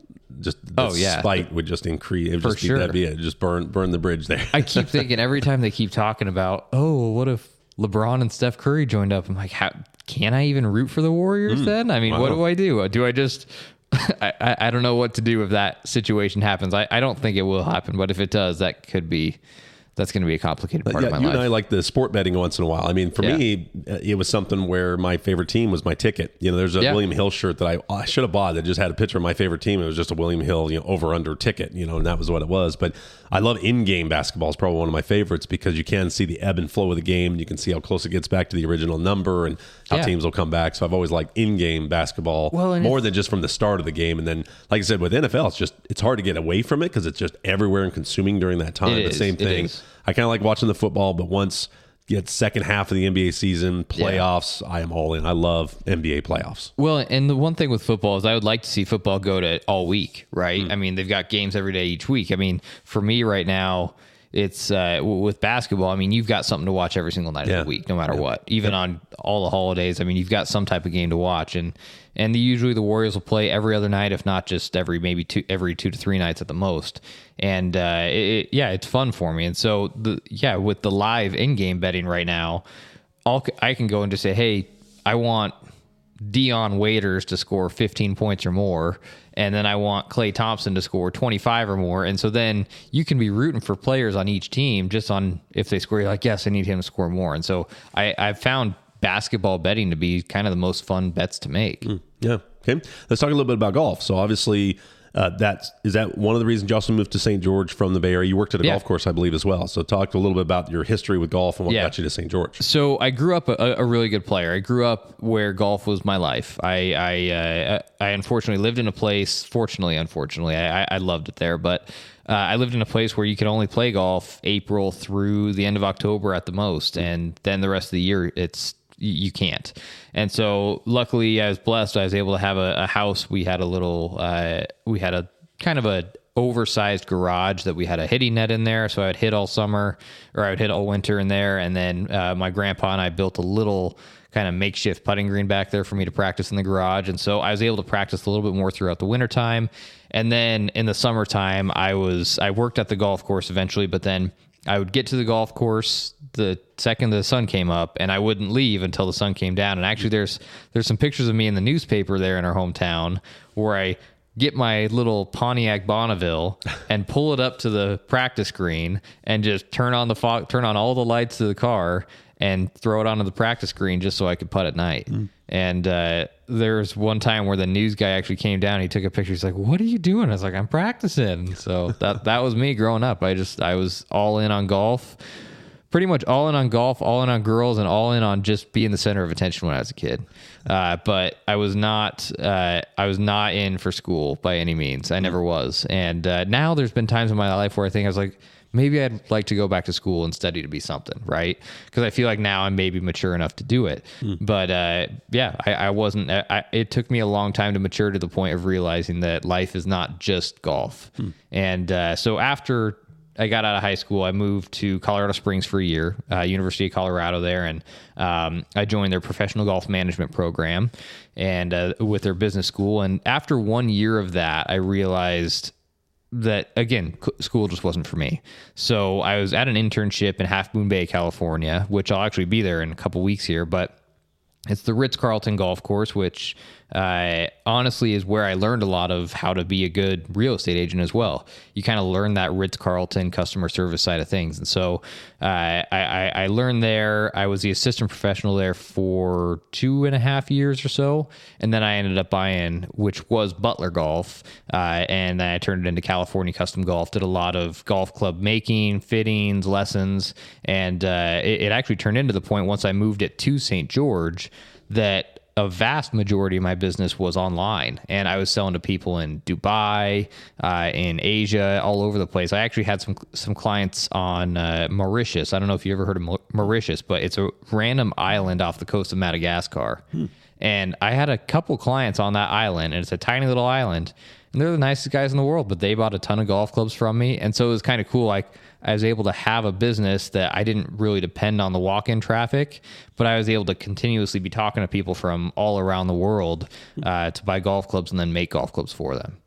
just 0.43 0.65
the 0.65 0.75
Oh, 0.77 0.95
yeah. 0.95 1.21
spite 1.21 1.53
would 1.53 1.67
just 1.67 1.87
increase. 1.87 2.29
It 2.29 2.37
would 2.37 2.43
For 2.43 2.49
just 2.51 2.63
be, 2.63 2.69
sure. 2.69 2.79
that'd 2.79 2.93
be 2.93 3.05
it. 3.05 3.19
Just 3.19 3.39
burn 3.39 3.67
burn 3.67 3.91
the 3.91 3.99
bridge 3.99 4.27
there. 4.27 4.47
I 4.53 4.63
keep 4.63 4.89
thinking 4.89 5.19
every 5.19 5.41
time 5.41 5.61
they 5.61 5.71
keep 5.71 5.91
talking 5.91 6.29
about, 6.29 6.69
oh, 6.73 7.13
what 7.13 7.29
if 7.29 7.49
LeBron 7.79 8.21
and 8.21 8.31
Steph 8.31 8.59
Curry 8.59 8.87
joined 8.87 9.13
up? 9.13 9.29
I'm 9.29 9.37
like, 9.37 9.53
how 9.53 9.71
can 10.07 10.35
I 10.35 10.47
even 10.47 10.67
root 10.67 10.89
for 10.89 11.03
the 11.03 11.13
Warriors 11.13 11.61
hmm. 11.61 11.65
then? 11.65 11.91
I 11.91 12.01
mean, 12.01 12.19
what 12.19 12.29
do 12.29 12.45
I 12.45 12.55
do? 12.55 12.89
Do 12.89 13.07
I 13.07 13.13
just 13.13 13.47
I, 13.93 14.33
I, 14.41 14.57
I 14.61 14.71
don't 14.71 14.83
know 14.83 14.97
what 14.97 15.15
to 15.15 15.21
do 15.21 15.43
if 15.43 15.51
that 15.51 15.87
situation 15.87 16.43
happens. 16.43 16.75
I, 16.75 16.89
I 16.91 17.01
don't 17.01 17.19
think 17.19 17.37
it 17.37 17.43
will 17.43 17.65
happen, 17.65 17.97
but 17.97 18.11
if 18.11 18.21
it 18.21 18.31
does, 18.31 18.59
that 18.61 18.87
could 18.87 19.11
be 19.11 19.39
that's 19.95 20.11
going 20.11 20.23
to 20.23 20.27
be 20.27 20.35
a 20.35 20.39
complicated 20.39 20.87
part 20.87 21.03
yeah, 21.03 21.09
of 21.09 21.13
my 21.13 21.19
you 21.19 21.27
life. 21.27 21.35
and 21.35 21.43
I 21.43 21.49
like 21.49 21.69
the 21.69 21.83
sport 21.83 22.13
betting 22.13 22.33
once 22.35 22.59
in 22.59 22.65
a 22.65 22.67
while. 22.67 22.87
I 22.87 22.95
mean, 22.95 23.11
for 23.11 23.25
Yeah. 23.25 23.37
me, 23.37 23.71
uh, 23.87 23.99
it 24.03 24.15
was 24.15 24.27
something 24.27 24.67
where 24.67 24.97
my 24.97 25.19
favorite 25.19 25.49
team 25.51 25.71
was 25.71 25.85
my 25.85 25.93
ticket. 25.95 26.35
You 26.41 26.51
know, 26.51 26.57
there's 26.57 26.77
a 26.77 26.83
Yeah. 26.83 26.93
William 26.93 27.11
Hill 27.11 27.29
shirt 27.31 27.59
that 27.59 27.69
I, 27.69 27.95
I 27.95 28.07
should 28.07 28.23
have 28.25 28.33
bought 28.33 28.55
that 28.55 28.63
just 28.63 28.81
had 28.81 28.91
a 28.91 28.95
picture 28.95 29.19
of 29.19 29.23
my 29.23 29.35
favorite 29.35 29.61
team. 29.61 29.83
It 29.83 29.87
was 29.87 29.97
just 29.97 30.11
a 30.11 30.15
William 30.15 30.41
Hill, 30.41 30.73
you 30.73 30.79
know, 30.79 30.87
over 30.87 31.13
under 31.13 31.35
ticket, 31.37 31.73
you 31.75 31.85
know, 31.85 31.99
and 31.99 32.07
that 32.07 32.19
was 32.19 32.31
what 32.31 32.41
it 32.41 32.49
was. 32.49 32.75
But 32.75 32.95
I 33.33 33.39
love 33.39 33.57
in 33.65 33.85
game 33.85 34.09
basketball. 34.11 34.51
It's 34.51 34.57
probably 34.57 34.79
one 34.79 34.89
of 34.89 34.93
my 34.93 35.01
favorites 35.01 35.47
because 35.47 35.77
you 35.79 35.85
can 35.85 36.11
see 36.11 36.27
the 36.27 36.39
ebb 36.43 36.59
and 36.59 36.71
flow 36.71 36.91
of 36.91 36.97
the 36.97 37.03
game. 37.03 37.37
You 37.37 37.47
can 37.47 37.57
see 37.57 37.73
how 37.73 37.81
close 37.81 38.05
it 38.05 38.11
gets 38.11 38.29
back 38.29 38.51
to 38.51 38.57
the 38.57 38.67
original 38.67 38.99
number 38.99 39.47
and 39.47 39.57
how 39.89 39.97
Yeah. 39.97 40.05
teams 40.05 40.23
will 40.23 40.33
come 40.33 40.51
back. 40.51 40.75
So 40.75 40.85
I've 40.85 40.93
always 40.93 41.11
liked 41.11 41.37
in 41.37 41.57
game 41.57 41.89
basketball 41.89 42.51
Well, 42.53 42.79
more 42.81 43.01
than 43.01 43.15
just 43.15 43.31
from 43.31 43.41
the 43.41 43.49
start 43.49 43.81
of 43.81 43.87
the 43.87 43.91
game. 43.93 44.19
And 44.19 44.29
then, 44.29 44.45
like 44.71 44.81
I 44.81 44.83
said, 44.83 45.01
with 45.01 45.13
NFL, 45.15 45.49
it's 45.49 45.57
just 45.57 45.73
it's 45.89 46.03
hard 46.03 46.19
to 46.19 46.23
get 46.23 46.37
away 46.37 46.61
from 46.61 46.83
it 46.83 46.91
because 46.91 47.07
it's 47.07 47.19
just 47.19 47.37
everywhere 47.43 47.85
and 47.85 47.93
consuming 47.95 48.39
during 48.39 48.59
that 48.59 48.75
time. 48.75 48.99
It 48.99 49.05
the 49.05 49.09
is. 49.11 49.17
same 49.17 49.37
thing. 49.37 49.71
I 50.07 50.13
kind 50.13 50.25
of 50.25 50.29
like 50.29 50.43
watching 50.43 50.69
the 50.69 50.75
football, 50.75 51.15
but 51.15 51.29
once 51.29 51.69
get 52.07 52.29
second 52.29 52.63
half 52.63 52.91
of 52.91 52.97
the 52.97 53.09
NBA 53.09 53.35
season, 53.35 53.85
playoffs, 53.85 54.63
I 54.69 54.81
am 54.81 54.93
all 54.93 55.15
in. 55.15 55.27
I 55.27 55.33
love 55.33 55.77
NBA 55.87 56.23
playoffs. 56.23 56.73
Well, 56.77 57.05
and 57.09 57.29
the 57.29 57.37
one 57.37 57.55
thing 57.55 57.71
with 57.71 57.83
football 57.83 58.17
is 58.17 58.25
I 58.25 58.35
would 58.35 58.45
like 58.45 58.63
to 58.63 58.71
see 58.71 58.85
football 58.85 59.19
go 59.19 59.41
to 59.41 59.61
all 59.67 59.87
week, 59.87 60.27
right? 60.31 60.63
Hmm. 60.63 60.73
I 60.73 60.77
mean, 60.77 60.95
they've 60.95 61.09
got 61.09 61.29
games 61.29 61.57
every 61.57 61.73
day 61.73 61.87
each 61.87 62.09
week. 62.09 62.33
I 62.33 62.37
mean, 62.37 62.61
for 62.85 63.01
me 63.01 63.23
right 63.23 63.47
now, 63.47 63.95
it's 64.33 64.71
uh, 64.71 64.97
w- 64.97 65.19
with 65.21 65.41
basketball. 65.41 65.91
I 65.91 65.97
mean, 65.97 66.11
you've 66.13 66.27
got 66.27 66.45
something 66.47 66.67
to 66.67 66.73
watch 66.73 66.97
every 66.97 67.13
single 67.13 67.33
night 67.33 67.49
Yeah. 67.49 67.61
of 67.61 67.65
the 67.67 67.69
week, 67.69 67.89
no 67.89 67.97
matter 67.97 68.15
what. 68.15 68.43
Even 68.47 68.73
on 68.75 69.01
all 69.19 69.45
the 69.45 69.51
holidays, 69.51 70.01
I 70.01 70.05
mean, 70.05 70.17
you've 70.17 70.31
got 70.31 70.49
some 70.49 70.65
type 70.65 70.87
of 70.87 70.93
game 70.93 71.11
to 71.11 71.17
watch, 71.17 71.55
and 71.57 71.73
and 72.17 72.35
the, 72.35 72.39
usually 72.39 72.75
the 72.75 72.83
Warriors 72.83 73.15
will 73.15 73.21
play 73.23 73.51
every 73.51 73.75
other 73.75 73.89
night, 73.89 74.13
if 74.13 74.25
not 74.27 74.47
just 74.47 74.77
every 74.77 74.99
maybe 74.99 75.25
two 75.25 75.45
every 75.49 75.75
two 75.75 75.91
to 75.91 75.99
three 75.99 76.19
nights 76.19 76.41
at 76.41 76.49
the 76.49 76.55
most. 76.55 77.01
And 77.39 77.77
uh, 77.77 78.07
it, 78.09 78.49
yeah, 78.53 78.71
it's 78.71 78.87
fun 78.87 79.13
for 79.13 79.33
me. 79.33 79.45
And 79.45 79.57
so 79.57 79.89
the 79.97 80.21
yeah, 80.31 80.57
with 80.57 80.83
the 80.83 80.91
live 80.91 81.35
in 81.35 81.55
game 81.57 81.79
betting 81.81 82.07
right 82.07 82.27
now, 82.27 82.65
all 83.27 83.45
c- 83.45 83.53
I 83.61 83.75
can 83.75 83.87
go 83.87 84.03
and 84.03 84.11
just 84.11 84.23
say, 84.23 84.33
hey, 84.35 84.69
I 85.05 85.15
want 85.17 85.55
Dion 86.31 86.79
Waiters 86.79 87.25
to 87.27 87.37
score 87.37 87.69
15 87.69 88.15
points 88.15 88.47
or 88.47 88.53
more, 88.53 89.01
and 89.35 89.55
then 89.55 89.67
I 89.67 89.77
want 89.77 90.09
Klay 90.09 90.35
Thompson 90.35 90.75
to 90.75 90.83
score 90.83 91.11
25 91.11 91.69
or 91.69 91.77
more. 91.77 92.05
And 92.05 92.19
so 92.19 92.31
then 92.31 92.67
you 92.91 93.05
can 93.05 93.19
be 93.19 93.31
rooting 93.31 93.61
for 93.61 93.77
players 93.77 94.17
on 94.17 94.29
each 94.29 94.51
team 94.51 94.89
just 94.89 95.11
on 95.11 95.41
if 95.53 95.69
they 95.69 95.79
score, 95.79 96.01
you're 96.01 96.09
like, 96.09 96.25
yes, 96.25 96.47
I 96.47 96.51
need 96.51 96.67
him 96.67 96.79
to 96.79 96.83
score 96.83 97.09
more. 97.09 97.35
And 97.35 97.45
so 97.45 97.69
I, 97.95 98.15
I've 98.19 98.39
found 98.39 98.75
basketball 99.01 99.59
betting 99.59 99.91
to 99.91 99.97
be 99.97 100.23
kind 100.23 100.47
of 100.47 100.53
the 100.53 100.57
most 100.57 100.85
fun 100.85 101.11
bets 101.11 101.39
to 101.41 101.49
make. 101.51 101.85
Hmm. 101.85 101.97
Yeah. 102.21 102.39
Okay. 102.63 102.81
Let's 103.11 103.21
talk 103.21 103.29
a 103.29 103.33
little 103.33 103.45
bit 103.45 103.55
about 103.55 103.75
golf. 103.75 104.03
So 104.03 104.17
obviously, 104.17 104.79
uh, 105.15 105.31
that's 105.31 105.71
is 105.85 105.93
that 105.93 106.17
one 106.17 106.35
of 106.35 106.41
the 106.41 106.47
reasons 106.47 106.71
you 106.71 106.75
also 106.75 106.93
moved 106.93 107.13
to 107.13 107.19
St. 107.19 107.43
George 107.43 107.73
from 107.73 107.93
the 107.95 108.01
Bay 108.01 108.13
Area? 108.15 108.29
You 108.29 108.37
worked 108.37 108.55
at 108.55 108.61
a 108.61 108.65
Yeah. 108.65 108.73
golf 108.73 108.85
course, 108.85 109.07
I 109.07 109.13
believe, 109.13 109.35
as 109.35 109.45
well. 109.45 109.67
So 109.69 109.83
talk 109.83 110.15
a 110.15 110.19
little 110.19 110.35
bit 110.35 110.41
about 110.43 110.71
your 110.71 110.85
history 110.85 111.19
with 111.19 111.31
golf 111.31 111.59
and 111.59 111.67
what 111.67 111.75
Yeah. 111.75 111.83
got 111.85 111.99
you 111.99 112.05
to 112.05 112.11
St. 112.11 112.31
George. 112.31 112.57
So 112.61 112.99
I 113.01 113.11
grew 113.11 113.37
up 113.37 113.49
a, 113.49 113.75
a 113.79 113.85
really 113.85 114.09
good 114.09 114.25
player. 114.25 114.53
I 114.55 114.61
grew 114.61 114.87
up 114.87 115.15
where 115.21 115.53
golf 115.53 115.87
was 115.87 116.05
my 116.05 116.17
life. 116.17 116.59
I 116.63 116.95
I, 116.95 117.31
uh, 117.31 117.79
I 118.01 118.09
unfortunately 118.11 118.63
lived 118.63 118.79
in 118.79 118.89
a 118.89 118.93
place. 118.93 119.45
Fortunately, 119.45 119.97
unfortunately, 119.97 120.57
I, 120.57 120.83
I- 120.83 120.89
I 120.93 120.99
loved 120.99 121.29
it 121.29 121.37
there. 121.37 121.59
But 121.59 121.89
uh, 122.29 122.33
I 122.33 122.57
lived 122.57 122.75
in 122.75 122.81
a 122.83 122.87
place 122.87 123.17
where 123.17 123.27
you 123.27 123.35
could 123.37 123.49
only 123.49 123.67
play 123.67 123.91
golf 123.93 124.41
April 124.45 124.93
through 124.93 125.53
the 125.55 125.67
end 125.67 125.77
of 125.77 125.83
October 125.85 126.35
at 126.35 126.47
the 126.47 126.53
most, 126.53 126.97
and 126.97 127.39
then 127.43 127.61
the 127.61 127.69
rest 127.69 127.89
of 127.89 127.91
the 127.93 128.01
year 128.01 128.33
it's 128.37 128.75
you 129.03 129.33
can't. 129.33 129.73
And 130.15 130.31
so 130.31 130.83
luckily 130.87 131.41
I 131.41 131.49
was 131.49 131.59
blessed. 131.59 131.97
I 131.97 132.05
was 132.05 132.15
able 132.15 132.33
to 132.33 132.39
have 132.39 132.57
a, 132.57 132.75
a 132.79 132.87
house. 132.87 133.29
We 133.29 133.45
had 133.45 133.61
a 133.61 133.67
little, 133.67 134.17
uh, 134.19 134.63
we 134.87 135.01
had 135.01 135.15
a 135.15 135.29
kind 135.61 135.79
of 135.79 135.87
a 135.87 136.13
oversized 136.37 137.07
garage 137.07 137.65
that 137.65 137.75
we 137.75 137.85
had 137.85 137.99
a 137.99 138.07
hitting 138.07 138.35
net 138.35 138.51
in 138.51 138.65
there. 138.65 138.89
So 138.89 139.03
I 139.03 139.07
would 139.09 139.17
hit 139.17 139.35
all 139.35 139.47
summer 139.47 139.99
or 140.35 140.45
I 140.45 140.51
would 140.51 140.59
hit 140.59 140.71
all 140.71 140.87
winter 140.87 141.19
in 141.19 141.29
there. 141.29 141.59
And 141.59 141.77
then 141.77 142.11
uh, 142.11 142.35
my 142.35 142.51
grandpa 142.51 142.93
and 142.93 143.01
I 143.01 143.11
built 143.11 143.39
a 143.39 143.43
little 143.43 143.99
kind 144.31 144.49
of 144.49 144.55
makeshift 144.55 145.05
putting 145.05 145.29
green 145.29 145.47
back 145.47 145.71
there 145.71 145.85
for 145.85 145.95
me 145.95 146.07
to 146.07 146.11
practice 146.11 146.51
in 146.51 146.57
the 146.57 146.63
garage. 146.63 147.09
And 147.09 147.21
so 147.21 147.41
I 147.41 147.51
was 147.51 147.61
able 147.61 147.77
to 147.77 147.83
practice 147.83 148.25
a 148.25 148.31
little 148.31 148.51
bit 148.51 148.57
more 148.57 148.71
throughout 148.71 148.99
the 148.99 149.05
wintertime. 149.05 149.69
And 150.11 150.33
then 150.33 150.71
in 150.71 150.87
the 150.87 150.95
summertime, 150.95 151.71
I 151.75 151.95
was, 151.95 152.39
I 152.39 152.51
worked 152.51 152.79
at 152.79 152.89
the 152.89 152.97
golf 152.97 153.25
course 153.25 153.51
eventually, 153.51 153.87
but 153.87 154.03
then 154.03 154.33
I 154.67 154.79
would 154.79 154.93
get 154.93 155.09
to 155.09 155.17
the 155.17 155.25
golf 155.25 155.55
course 155.55 156.15
the 156.35 156.59
second 156.79 157.11
the 157.11 157.25
sun 157.25 157.47
came 157.47 157.71
up 157.71 157.97
and 158.01 158.11
I 158.11 158.19
wouldn't 158.19 158.51
leave 158.51 158.83
until 158.83 159.07
the 159.07 159.13
sun 159.13 159.35
came 159.35 159.55
down. 159.55 159.79
And 159.79 159.85
actually 159.85 160.11
there's 160.11 160.39
there's 160.73 160.87
some 160.87 160.97
pictures 160.97 161.29
of 161.29 161.35
me 161.35 161.47
in 161.47 161.55
the 161.55 161.61
newspaper 161.61 162.19
there 162.19 162.39
in 162.39 162.45
our 162.45 162.55
hometown 162.55 163.21
where 163.55 163.77
I 163.77 163.97
get 164.39 164.55
my 164.55 164.87
little 164.87 165.27
Pontiac 165.27 165.87
Bonneville 165.87 166.61
and 166.89 167.07
pull 167.07 167.33
it 167.33 167.41
up 167.41 167.59
to 167.61 167.71
the 167.71 168.01
practice 168.07 168.51
green 168.51 169.01
and 169.25 169.45
just 169.45 169.71
turn 169.71 169.95
on 169.95 170.09
the 170.09 170.17
fog, 170.17 170.49
turn 170.49 170.65
on 170.65 170.77
all 170.77 170.95
the 170.95 171.05
lights 171.05 171.39
to 171.39 171.47
the 171.47 171.55
car 171.55 172.07
and 172.39 172.73
throw 172.75 173.01
it 173.01 173.07
onto 173.07 173.25
the 173.25 173.33
practice 173.33 173.73
green 173.73 174.01
just 174.01 174.17
so 174.17 174.27
I 174.27 174.35
could 174.35 174.51
putt 174.51 174.67
at 174.67 174.77
night. 174.77 175.07
Mm. 175.07 175.29
And 175.53 175.87
uh, 175.87 176.29
there 176.49 176.79
was 176.79 176.97
one 176.97 177.21
time 177.21 177.45
where 177.47 177.59
the 177.59 177.67
news 177.67 177.95
guy 177.95 178.09
actually 178.09 178.37
came 178.37 178.59
down. 178.59 178.81
He 178.81 178.89
took 178.89 179.05
a 179.05 179.11
picture. 179.11 179.33
He's 179.33 179.45
like, 179.45 179.55
"What 179.55 179.81
are 179.83 179.85
you 179.85 179.99
doing?" 179.99 180.31
I 180.31 180.33
was 180.33 180.43
like, 180.43 180.55
"I'm 180.55 180.67
practicing." 180.67 181.55
So 181.55 181.93
that 182.01 182.25
that 182.25 182.39
was 182.39 182.57
me 182.57 182.75
growing 182.75 183.05
up. 183.05 183.23
I 183.23 183.35
just 183.35 183.61
I 183.61 183.75
was 183.75 184.07
all 184.11 184.39
in 184.39 184.51
on 184.51 184.67
golf 184.67 185.17
pretty 185.93 186.07
much 186.07 186.25
all 186.25 186.49
in 186.49 186.55
on 186.57 186.71
golf, 186.71 187.01
all 187.01 187.23
in 187.23 187.29
on 187.29 187.43
girls, 187.43 187.79
and 187.79 187.87
all 187.87 188.13
in 188.13 188.25
on 188.25 188.43
just 188.43 188.73
being 188.73 188.91
the 188.91 188.99
center 188.99 189.23
of 189.23 189.31
attention 189.31 189.69
when 189.69 189.77
I 189.77 189.79
was 189.79 189.91
a 189.91 189.95
kid. 189.95 190.27
Uh, 190.67 190.97
but 191.05 191.37
I 191.47 191.57
was 191.57 191.77
not, 191.77 192.33
uh, 192.41 192.81
I 192.99 193.07
was 193.07 193.19
not 193.19 193.53
in 193.53 193.79
for 193.79 193.93
school 193.93 194.37
by 194.37 194.57
any 194.57 194.75
means. 194.75 195.13
I 195.13 195.21
never 195.21 195.43
was. 195.43 195.87
And 195.91 196.27
uh, 196.27 196.45
now 196.45 196.75
there's 196.75 196.93
been 196.93 197.07
times 197.07 197.31
in 197.31 197.37
my 197.37 197.55
life 197.55 197.77
where 197.77 197.87
I 197.87 197.91
think 197.91 198.07
I 198.07 198.09
was 198.09 198.17
like, 198.17 198.39
maybe 198.73 199.03
I'd 199.03 199.31
like 199.31 199.47
to 199.47 199.55
go 199.55 199.69
back 199.69 199.85
to 199.87 199.93
school 199.93 200.25
and 200.25 200.35
study 200.35 200.63
to 200.63 200.69
be 200.69 200.81
something, 200.81 201.21
right? 201.25 201.59
Because 201.87 202.05
I 202.05 202.11
feel 202.11 202.27
like 202.27 202.39
now 202.39 202.63
I'm 202.63 202.77
maybe 202.77 203.01
mature 203.01 203.35
enough 203.35 203.57
to 203.57 203.65
do 203.65 203.87
it. 203.87 204.05
Mm. 204.21 204.39
But 204.41 204.71
uh, 204.71 205.07
yeah, 205.31 205.57
I, 205.67 205.75
I 205.75 205.91
wasn't. 205.91 206.31
I, 206.31 206.65
it 206.73 206.91
took 206.91 207.11
me 207.11 207.19
a 207.19 207.27
long 207.27 207.53
time 207.53 207.75
to 207.75 207.81
mature 207.81 208.11
to 208.11 208.19
the 208.19 208.29
point 208.29 208.55
of 208.55 208.65
realizing 208.65 209.21
that 209.21 209.45
life 209.45 209.77
is 209.77 209.87
not 209.87 210.19
just 210.19 210.63
golf. 210.63 211.11
Mm. 211.19 211.33
And 211.51 211.93
uh, 211.93 212.17
so 212.17 212.39
after 212.39 212.99
I 213.39 213.49
got 213.49 213.65
out 213.65 213.77
of 213.77 213.83
high 213.83 213.95
school, 213.95 214.25
I 214.25 214.33
moved 214.33 214.73
to 214.73 215.01
Colorado 215.01 215.33
Springs 215.33 215.65
for 215.65 215.81
a 215.81 215.85
year, 215.85 216.17
uh, 216.31 216.41
University 216.41 216.87
of 216.87 216.93
Colorado 216.93 217.41
there, 217.41 217.65
and 217.65 217.83
um, 218.17 218.65
I 218.77 218.85
joined 218.85 219.13
their 219.13 219.23
professional 219.23 219.65
golf 219.65 219.89
management 219.89 220.33
program 220.33 220.91
and 221.37 221.73
uh, 221.73 221.95
with 221.99 222.23
their 222.23 222.35
business 222.35 222.67
school. 222.67 223.01
And 223.01 223.21
after 223.25 223.59
one 223.59 223.89
year 223.89 224.19
of 224.19 224.33
that, 224.33 224.67
I 224.69 224.75
realized 224.75 225.73
that 226.33 226.71
again, 226.77 227.17
school 227.41 227.69
just 227.69 227.85
wasn't 227.85 228.07
for 228.07 228.17
me. 228.17 228.41
So 228.75 229.21
I 229.21 229.39
was 229.39 229.53
at 229.53 229.69
an 229.69 229.75
internship 229.75 230.41
in 230.41 230.47
Half 230.47 230.75
Moon 230.75 230.89
Bay, 230.89 231.07
California, 231.07 231.87
which 231.89 232.11
I'll 232.11 232.23
actually 232.23 232.47
be 232.47 232.63
there 232.63 232.83
in 232.83 232.91
a 232.91 232.95
couple 232.95 233.23
weeks 233.23 233.45
here, 233.45 233.67
but 233.67 233.99
it's 234.69 234.83
the 234.83 234.95
Ritz 234.95 235.17
Carlton 235.17 235.57
Golf 235.57 235.83
Course, 235.83 236.15
which 236.15 236.57
uh, 236.95 237.47
honestly 237.65 238.15
is 238.15 238.25
where 238.25 238.45
I 238.45 238.55
learned 238.55 238.83
a 238.83 238.87
lot 238.87 239.11
of 239.11 239.33
how 239.33 239.55
to 239.55 239.65
be 239.65 239.85
a 239.85 239.89
good 239.89 240.37
real 240.37 240.55
estate 240.55 240.77
agent 240.77 241.03
as 241.03 241.15
well. 241.15 241.47
You 241.75 241.83
kind 241.83 241.99
of 241.99 242.07
learn 242.07 242.35
that 242.35 242.53
Ritz 242.53 242.77
Carlton 242.77 243.31
customer 243.31 243.69
service 243.69 244.03
side 244.03 244.21
of 244.21 244.29
things, 244.29 244.59
and 244.59 244.69
so 244.69 245.03
uh, 245.41 245.85
I, 245.91 246.33
I, 246.35 246.47
learned 246.49 246.83
there. 246.83 247.37
I 247.37 247.47
was 247.47 247.63
the 247.63 247.71
assistant 247.71 248.11
professional 248.11 248.55
there 248.55 248.75
for 248.75 249.61
two 249.73 250.05
and 250.05 250.15
a 250.15 250.19
half 250.19 250.51
years 250.51 250.85
or 250.85 250.89
so, 250.89 251.29
and 251.61 251.73
then 251.73 251.83
I 251.83 251.95
ended 251.97 252.19
up 252.19 252.31
buying, 252.31 252.85
which 252.95 253.29
was 253.31 253.53
Butler 253.53 253.91
Golf, 253.91 254.43
uh, 254.73 255.07
and 255.09 255.41
then 255.41 255.53
I 255.53 255.59
turned 255.59 255.87
it 255.87 255.89
into 255.89 256.03
California 256.03 256.53
Custom 256.53 256.83
Golf. 256.83 257.11
Did 257.11 257.23
a 257.23 257.27
lot 257.27 257.57
of 257.57 257.85
golf 257.87 258.13
club 258.13 258.41
making, 258.41 259.01
fittings, 259.01 259.67
lessons, 259.67 260.35
and 260.67 261.05
uh, 261.05 261.41
it, 261.43 261.63
it 261.63 261.73
actually 261.73 261.97
turned 261.97 262.19
into 262.19 262.33
the 262.33 262.41
point 262.41 262.67
once 262.67 262.85
I 262.85 262.93
moved 262.93 263.23
it 263.23 263.39
to 263.39 263.59
St. 263.59 263.89
George 263.89 264.51
that 264.91 265.32
a 265.57 265.69
vast 265.69 266.15
majority 266.15 266.57
of 266.57 266.63
my 266.63 266.75
business 266.75 267.19
was 267.19 267.37
online 267.37 268.01
and 268.09 268.27
I 268.27 268.39
was 268.39 268.51
selling 268.51 268.73
to 268.73 268.81
people 268.81 269.19
in 269.19 269.41
Dubai, 269.43 270.29
uh, 270.63 270.91
in 270.95 271.21
Asia, 271.23 271.81
all 271.83 272.03
over 272.03 272.19
the 272.19 272.27
place. 272.27 272.53
I 272.53 272.61
actually 272.61 272.85
had 272.85 273.03
some 273.03 273.17
some 273.35 273.55
clients 273.55 274.09
on 274.13 274.57
uh, 274.57 274.89
Mauritius. 274.91 275.53
I 275.53 275.59
don't 275.59 275.69
know 275.69 275.75
if 275.75 275.85
you 275.85 275.93
ever 275.93 276.07
heard 276.07 276.17
of 276.17 276.39
Mauritius, 276.55 277.03
but 277.03 277.23
it's 277.23 277.37
a 277.37 277.51
random 277.71 278.15
island 278.17 278.63
off 278.63 278.79
the 278.79 278.87
coast 278.87 279.13
of 279.13 279.19
Madagascar. 279.19 280.03
Hmm. 280.13 280.27
And 280.61 280.95
I 281.03 281.11
had 281.11 281.29
a 281.29 281.37
couple 281.37 281.77
clients 281.77 282.21
on 282.21 282.35
that 282.35 282.51
island 282.51 282.95
and 282.95 283.03
it's 283.03 283.13
a 283.13 283.17
tiny 283.17 283.47
little 283.47 283.67
island 283.67 284.15
and 284.53 284.61
they're 284.61 284.71
the 284.71 284.79
nicest 284.79 285.11
guys 285.11 285.33
in 285.33 285.39
the 285.39 285.45
world, 285.45 285.69
but 285.69 285.81
they 285.81 285.95
bought 285.95 286.15
a 286.15 286.19
ton 286.19 286.39
of 286.39 286.47
golf 286.47 286.73
clubs 286.73 286.93
from 286.93 287.19
me. 287.19 287.39
And 287.39 287.55
so 287.55 287.67
it 287.67 287.71
was 287.71 287.83
kind 287.83 288.01
of 288.01 288.09
cool. 288.09 288.27
Like 288.27 288.47
I 288.83 288.93
was 288.93 289.05
able 289.05 289.25
to 289.25 289.33
have 289.33 289.65
a 289.65 289.73
business 289.73 290.31
that 290.31 290.55
I 290.55 290.65
didn't 290.65 290.91
really 290.99 291.21
depend 291.21 291.61
on 291.61 291.73
the 291.73 291.79
walk 291.79 292.09
in 292.09 292.21
traffic, 292.21 292.83
but 293.17 293.27
I 293.27 293.39
was 293.39 293.49
able 293.49 293.65
to 293.67 293.75
continuously 293.75 294.41
be 294.41 294.51
talking 294.51 294.83
to 294.83 294.89
people 294.89 295.15
from 295.15 295.53
all 295.55 295.79
around 295.79 296.09
the 296.09 296.15
world 296.15 296.69
uh, 297.03 297.31
to 297.31 297.45
buy 297.45 297.61
golf 297.61 297.89
clubs 297.89 298.11
and 298.11 298.19
then 298.19 298.33
make 298.33 298.51
golf 298.51 298.73
clubs 298.73 298.93
for 298.93 299.15
them. 299.17 299.39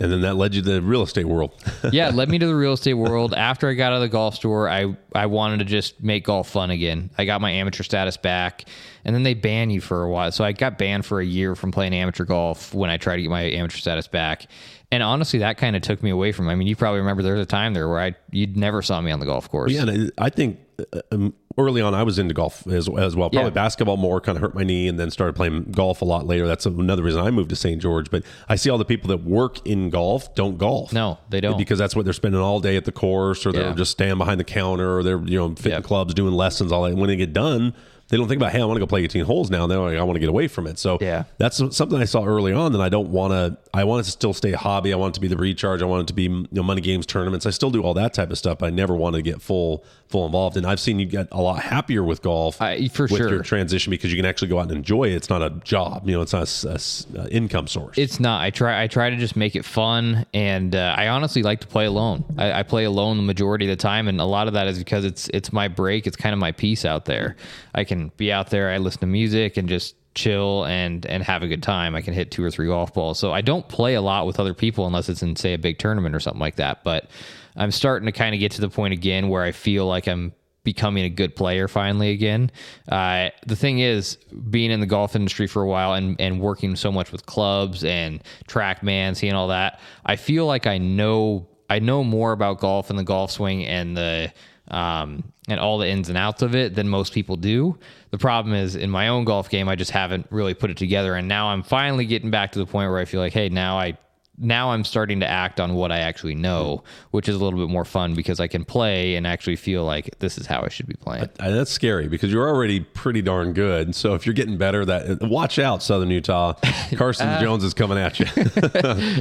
And 0.00 0.12
then 0.12 0.20
that 0.20 0.34
led 0.34 0.54
you 0.54 0.62
to 0.62 0.70
the 0.74 0.82
real 0.82 1.02
estate 1.02 1.24
world. 1.24 1.52
yeah, 1.92 2.08
it 2.08 2.14
led 2.14 2.28
me 2.28 2.38
to 2.38 2.46
the 2.46 2.54
real 2.54 2.72
estate 2.72 2.94
world. 2.94 3.34
After 3.34 3.68
I 3.68 3.74
got 3.74 3.92
out 3.92 3.96
of 3.96 4.02
the 4.02 4.08
golf 4.08 4.36
store, 4.36 4.68
I, 4.68 4.96
I 5.12 5.26
wanted 5.26 5.58
to 5.58 5.64
just 5.64 6.00
make 6.02 6.24
golf 6.24 6.48
fun 6.48 6.70
again. 6.70 7.10
I 7.18 7.24
got 7.24 7.40
my 7.40 7.50
amateur 7.50 7.82
status 7.82 8.16
back, 8.16 8.64
and 9.04 9.14
then 9.14 9.24
they 9.24 9.34
ban 9.34 9.70
you 9.70 9.80
for 9.80 10.04
a 10.04 10.10
while. 10.10 10.30
So 10.30 10.44
I 10.44 10.52
got 10.52 10.78
banned 10.78 11.04
for 11.04 11.20
a 11.20 11.24
year 11.24 11.56
from 11.56 11.72
playing 11.72 11.94
amateur 11.94 12.24
golf 12.24 12.72
when 12.72 12.90
I 12.90 12.96
tried 12.96 13.16
to 13.16 13.22
get 13.22 13.30
my 13.30 13.42
amateur 13.42 13.78
status 13.78 14.06
back. 14.06 14.46
And 14.90 15.02
honestly, 15.02 15.40
that 15.40 15.58
kind 15.58 15.76
of 15.76 15.82
took 15.82 16.02
me 16.02 16.10
away 16.10 16.32
from. 16.32 16.48
I 16.48 16.54
mean, 16.54 16.66
you 16.66 16.74
probably 16.74 17.00
remember 17.00 17.22
there 17.22 17.34
was 17.34 17.42
a 17.42 17.46
time 17.46 17.74
there 17.74 17.88
where 17.88 18.00
I 18.00 18.14
you 18.30 18.46
never 18.46 18.80
saw 18.80 19.00
me 19.00 19.10
on 19.10 19.20
the 19.20 19.26
golf 19.26 19.50
course. 19.50 19.70
Yeah, 19.70 20.08
I 20.16 20.30
think 20.30 20.60
uh, 20.78 21.00
um, 21.12 21.34
early 21.58 21.82
on 21.82 21.94
I 21.94 22.04
was 22.04 22.18
into 22.18 22.32
golf 22.32 22.66
as, 22.66 22.88
as 22.88 23.14
well. 23.14 23.28
Probably 23.28 23.42
yeah. 23.42 23.50
basketball 23.50 23.98
more, 23.98 24.18
kind 24.20 24.36
of 24.36 24.42
hurt 24.42 24.54
my 24.54 24.64
knee, 24.64 24.88
and 24.88 24.98
then 24.98 25.10
started 25.10 25.36
playing 25.36 25.72
golf 25.72 26.00
a 26.00 26.06
lot 26.06 26.26
later. 26.26 26.46
That's 26.46 26.64
another 26.64 27.02
reason 27.02 27.20
I 27.20 27.30
moved 27.30 27.50
to 27.50 27.56
St. 27.56 27.82
George. 27.82 28.10
But 28.10 28.22
I 28.48 28.56
see 28.56 28.70
all 28.70 28.78
the 28.78 28.86
people 28.86 29.08
that 29.08 29.24
work 29.24 29.66
in 29.66 29.90
golf 29.90 30.34
don't 30.34 30.56
golf. 30.56 30.90
No, 30.92 31.18
they 31.28 31.42
don't 31.42 31.58
because 31.58 31.78
that's 31.78 31.94
what 31.94 32.06
they're 32.06 32.14
spending 32.14 32.40
all 32.40 32.60
day 32.60 32.76
at 32.76 32.86
the 32.86 32.92
course, 32.92 33.44
or 33.44 33.52
they're 33.52 33.68
yeah. 33.68 33.74
just 33.74 33.90
standing 33.90 34.16
behind 34.16 34.40
the 34.40 34.44
counter, 34.44 34.98
or 34.98 35.02
they're 35.02 35.20
you 35.20 35.38
know 35.38 35.50
fitting 35.54 35.72
yep. 35.72 35.84
clubs, 35.84 36.14
doing 36.14 36.32
lessons, 36.32 36.72
all 36.72 36.84
that. 36.84 36.92
And 36.92 36.98
when 36.98 37.08
they 37.08 37.16
get 37.16 37.34
done, 37.34 37.74
they 38.08 38.16
don't 38.16 38.26
think 38.26 38.40
about, 38.40 38.52
hey, 38.52 38.62
I 38.62 38.64
want 38.64 38.76
to 38.76 38.80
go 38.80 38.86
play 38.86 39.04
18 39.04 39.24
holes 39.24 39.50
now. 39.50 39.66
They're 39.66 39.78
like, 39.78 39.98
I 39.98 40.02
want 40.02 40.16
to 40.16 40.20
get 40.20 40.30
away 40.30 40.48
from 40.48 40.66
it. 40.66 40.78
So 40.78 40.98
yeah. 41.00 41.24
that's 41.36 41.58
something 41.76 42.00
I 42.00 42.06
saw 42.06 42.24
early 42.24 42.52
on 42.52 42.72
that 42.72 42.80
I 42.80 42.88
don't 42.88 43.10
want 43.10 43.32
to, 43.32 43.58
I 43.74 43.84
want 43.84 44.00
it 44.00 44.04
to 44.04 44.10
still 44.10 44.32
stay 44.32 44.52
a 44.52 44.56
hobby. 44.56 44.92
I 44.92 44.96
want 44.96 45.12
it 45.12 45.16
to 45.16 45.20
be 45.20 45.28
the 45.28 45.36
recharge. 45.36 45.82
I 45.82 45.84
want 45.84 46.02
it 46.02 46.06
to 46.08 46.14
be, 46.14 46.24
you 46.24 46.48
know, 46.50 46.62
money 46.62 46.80
games 46.80 47.06
tournaments. 47.06 47.46
I 47.46 47.50
still 47.50 47.70
do 47.70 47.82
all 47.82 47.94
that 47.94 48.14
type 48.14 48.30
of 48.30 48.38
stuff, 48.38 48.58
but 48.58 48.66
I 48.66 48.70
never 48.70 48.94
want 48.94 49.16
to 49.16 49.22
get 49.22 49.42
full, 49.42 49.84
full 50.08 50.26
involved. 50.26 50.56
And 50.56 50.66
I've 50.66 50.80
seen 50.80 50.98
you 50.98 51.06
get 51.06 51.28
a 51.32 51.40
lot 51.40 51.60
happier 51.60 52.02
with 52.02 52.22
golf 52.22 52.60
I, 52.60 52.88
for 52.88 53.04
with 53.04 53.16
sure. 53.16 53.28
your 53.28 53.42
transition 53.42 53.90
because 53.90 54.12
you 54.12 54.16
can 54.16 54.26
actually 54.26 54.48
go 54.48 54.58
out 54.58 54.68
and 54.68 54.72
enjoy 54.72 55.04
it. 55.04 55.14
It's 55.14 55.30
not 55.30 55.42
a 55.42 55.50
job, 55.64 56.08
you 56.08 56.14
know, 56.14 56.22
it's 56.22 56.32
not 56.32 56.48
a, 56.64 56.68
a, 56.68 57.22
a 57.22 57.28
income 57.28 57.66
source. 57.66 57.98
It's 57.98 58.18
not. 58.18 58.42
I 58.42 58.50
try, 58.50 58.82
I 58.82 58.86
try 58.86 59.10
to 59.10 59.16
just 59.16 59.36
make 59.36 59.56
it 59.56 59.64
fun. 59.64 60.24
And 60.32 60.74
uh, 60.74 60.94
I 60.96 61.08
honestly 61.08 61.42
like 61.42 61.60
to 61.60 61.66
play 61.66 61.86
alone. 61.86 62.24
I, 62.38 62.60
I 62.60 62.62
play 62.62 62.84
alone 62.84 63.16
the 63.16 63.22
majority 63.22 63.66
of 63.66 63.70
the 63.70 63.82
time. 63.82 64.08
And 64.08 64.20
a 64.20 64.24
lot 64.24 64.48
of 64.48 64.54
that 64.54 64.66
is 64.66 64.78
because 64.78 65.04
it's, 65.04 65.28
it's 65.34 65.52
my 65.52 65.68
break. 65.68 66.06
It's 66.06 66.16
kind 66.16 66.32
of 66.32 66.38
my 66.38 66.52
peace 66.52 66.84
out 66.84 67.04
there. 67.04 67.36
I 67.74 67.84
can 67.84 68.12
be 68.16 68.32
out 68.32 68.50
there. 68.50 68.70
I 68.70 68.78
listen 68.78 69.00
to 69.00 69.06
music 69.06 69.56
and 69.56 69.68
just 69.68 69.94
chill 70.14 70.64
and 70.64 71.06
and 71.06 71.22
have 71.22 71.42
a 71.42 71.48
good 71.48 71.62
time. 71.62 71.94
I 71.94 72.02
can 72.02 72.14
hit 72.14 72.30
two 72.30 72.42
or 72.42 72.50
three 72.50 72.66
golf 72.66 72.92
balls. 72.94 73.18
So 73.18 73.32
I 73.32 73.40
don't 73.40 73.68
play 73.68 73.94
a 73.94 74.00
lot 74.00 74.26
with 74.26 74.40
other 74.40 74.54
people 74.54 74.86
unless 74.86 75.08
it's 75.08 75.22
in 75.22 75.36
say 75.36 75.54
a 75.54 75.58
big 75.58 75.78
tournament 75.78 76.14
or 76.14 76.20
something 76.20 76.40
like 76.40 76.56
that. 76.56 76.84
But 76.84 77.08
I'm 77.56 77.70
starting 77.70 78.06
to 78.06 78.12
kind 78.12 78.34
of 78.34 78.40
get 78.40 78.52
to 78.52 78.60
the 78.60 78.68
point 78.68 78.94
again 78.94 79.28
where 79.28 79.42
I 79.42 79.52
feel 79.52 79.86
like 79.86 80.06
I'm 80.06 80.32
becoming 80.64 81.04
a 81.04 81.08
good 81.08 81.34
player 81.34 81.66
finally 81.66 82.10
again. 82.10 82.50
Uh, 82.88 83.30
the 83.46 83.56
thing 83.56 83.78
is, 83.78 84.16
being 84.50 84.70
in 84.70 84.80
the 84.80 84.86
golf 84.86 85.16
industry 85.16 85.46
for 85.46 85.62
a 85.62 85.66
while 85.66 85.94
and, 85.94 86.20
and 86.20 86.40
working 86.40 86.76
so 86.76 86.92
much 86.92 87.10
with 87.10 87.24
clubs 87.24 87.84
and 87.84 88.22
TrackMan, 88.48 89.16
seeing 89.16 89.32
all 89.32 89.48
that, 89.48 89.80
I 90.04 90.16
feel 90.16 90.46
like 90.46 90.66
I 90.66 90.78
know 90.78 91.48
I 91.70 91.78
know 91.78 92.02
more 92.04 92.32
about 92.32 92.60
golf 92.60 92.90
and 92.90 92.98
the 92.98 93.04
golf 93.04 93.30
swing 93.30 93.64
and 93.64 93.96
the 93.96 94.32
um, 94.68 95.32
and 95.48 95.58
all 95.58 95.78
the 95.78 95.88
ins 95.88 96.08
and 96.08 96.18
outs 96.18 96.42
of 96.42 96.54
it 96.54 96.74
than 96.74 96.88
most 96.88 97.12
people 97.12 97.36
do. 97.36 97.78
The 98.10 98.18
problem 98.18 98.54
is 98.54 98.76
in 98.76 98.90
my 98.90 99.08
own 99.08 99.24
golf 99.24 99.48
game, 99.50 99.68
I 99.68 99.74
just 99.74 99.90
haven't 99.90 100.26
really 100.30 100.54
put 100.54 100.70
it 100.70 100.76
together. 100.76 101.14
And 101.14 101.26
now 101.26 101.48
I'm 101.48 101.62
finally 101.62 102.06
getting 102.06 102.30
back 102.30 102.52
to 102.52 102.58
the 102.58 102.66
point 102.66 102.90
where 102.90 102.98
I 102.98 103.04
feel 103.04 103.20
like, 103.20 103.32
hey, 103.32 103.48
now 103.48 103.78
I 103.78 103.96
now 104.40 104.70
I'm 104.70 104.84
starting 104.84 105.20
to 105.20 105.26
act 105.26 105.60
on 105.60 105.74
what 105.74 105.92
I 105.92 105.98
actually 105.98 106.34
know, 106.34 106.84
which 107.10 107.28
is 107.28 107.36
a 107.36 107.42
little 107.42 107.58
bit 107.58 107.70
more 107.70 107.84
fun 107.84 108.14
because 108.14 108.40
I 108.40 108.46
can 108.46 108.64
play 108.64 109.16
and 109.16 109.26
actually 109.26 109.56
feel 109.56 109.84
like 109.84 110.18
this 110.18 110.38
is 110.38 110.46
how 110.46 110.62
I 110.62 110.68
should 110.68 110.86
be 110.86 110.94
playing. 110.94 111.28
that's 111.38 111.70
scary 111.70 112.08
because 112.08 112.32
you're 112.32 112.48
already 112.48 112.80
pretty 112.80 113.22
darn 113.22 113.52
good. 113.52 113.94
So 113.94 114.14
if 114.14 114.26
you're 114.26 114.34
getting 114.34 114.58
better, 114.58 114.84
that 114.84 115.22
watch 115.22 115.58
out, 115.58 115.82
Southern 115.82 116.10
Utah. 116.10 116.54
Carson 116.96 117.28
uh, 117.28 117.40
Joens 117.40 117.64
is 117.64 117.74
coming 117.74 117.98
at 117.98 118.20
you. 118.20 118.26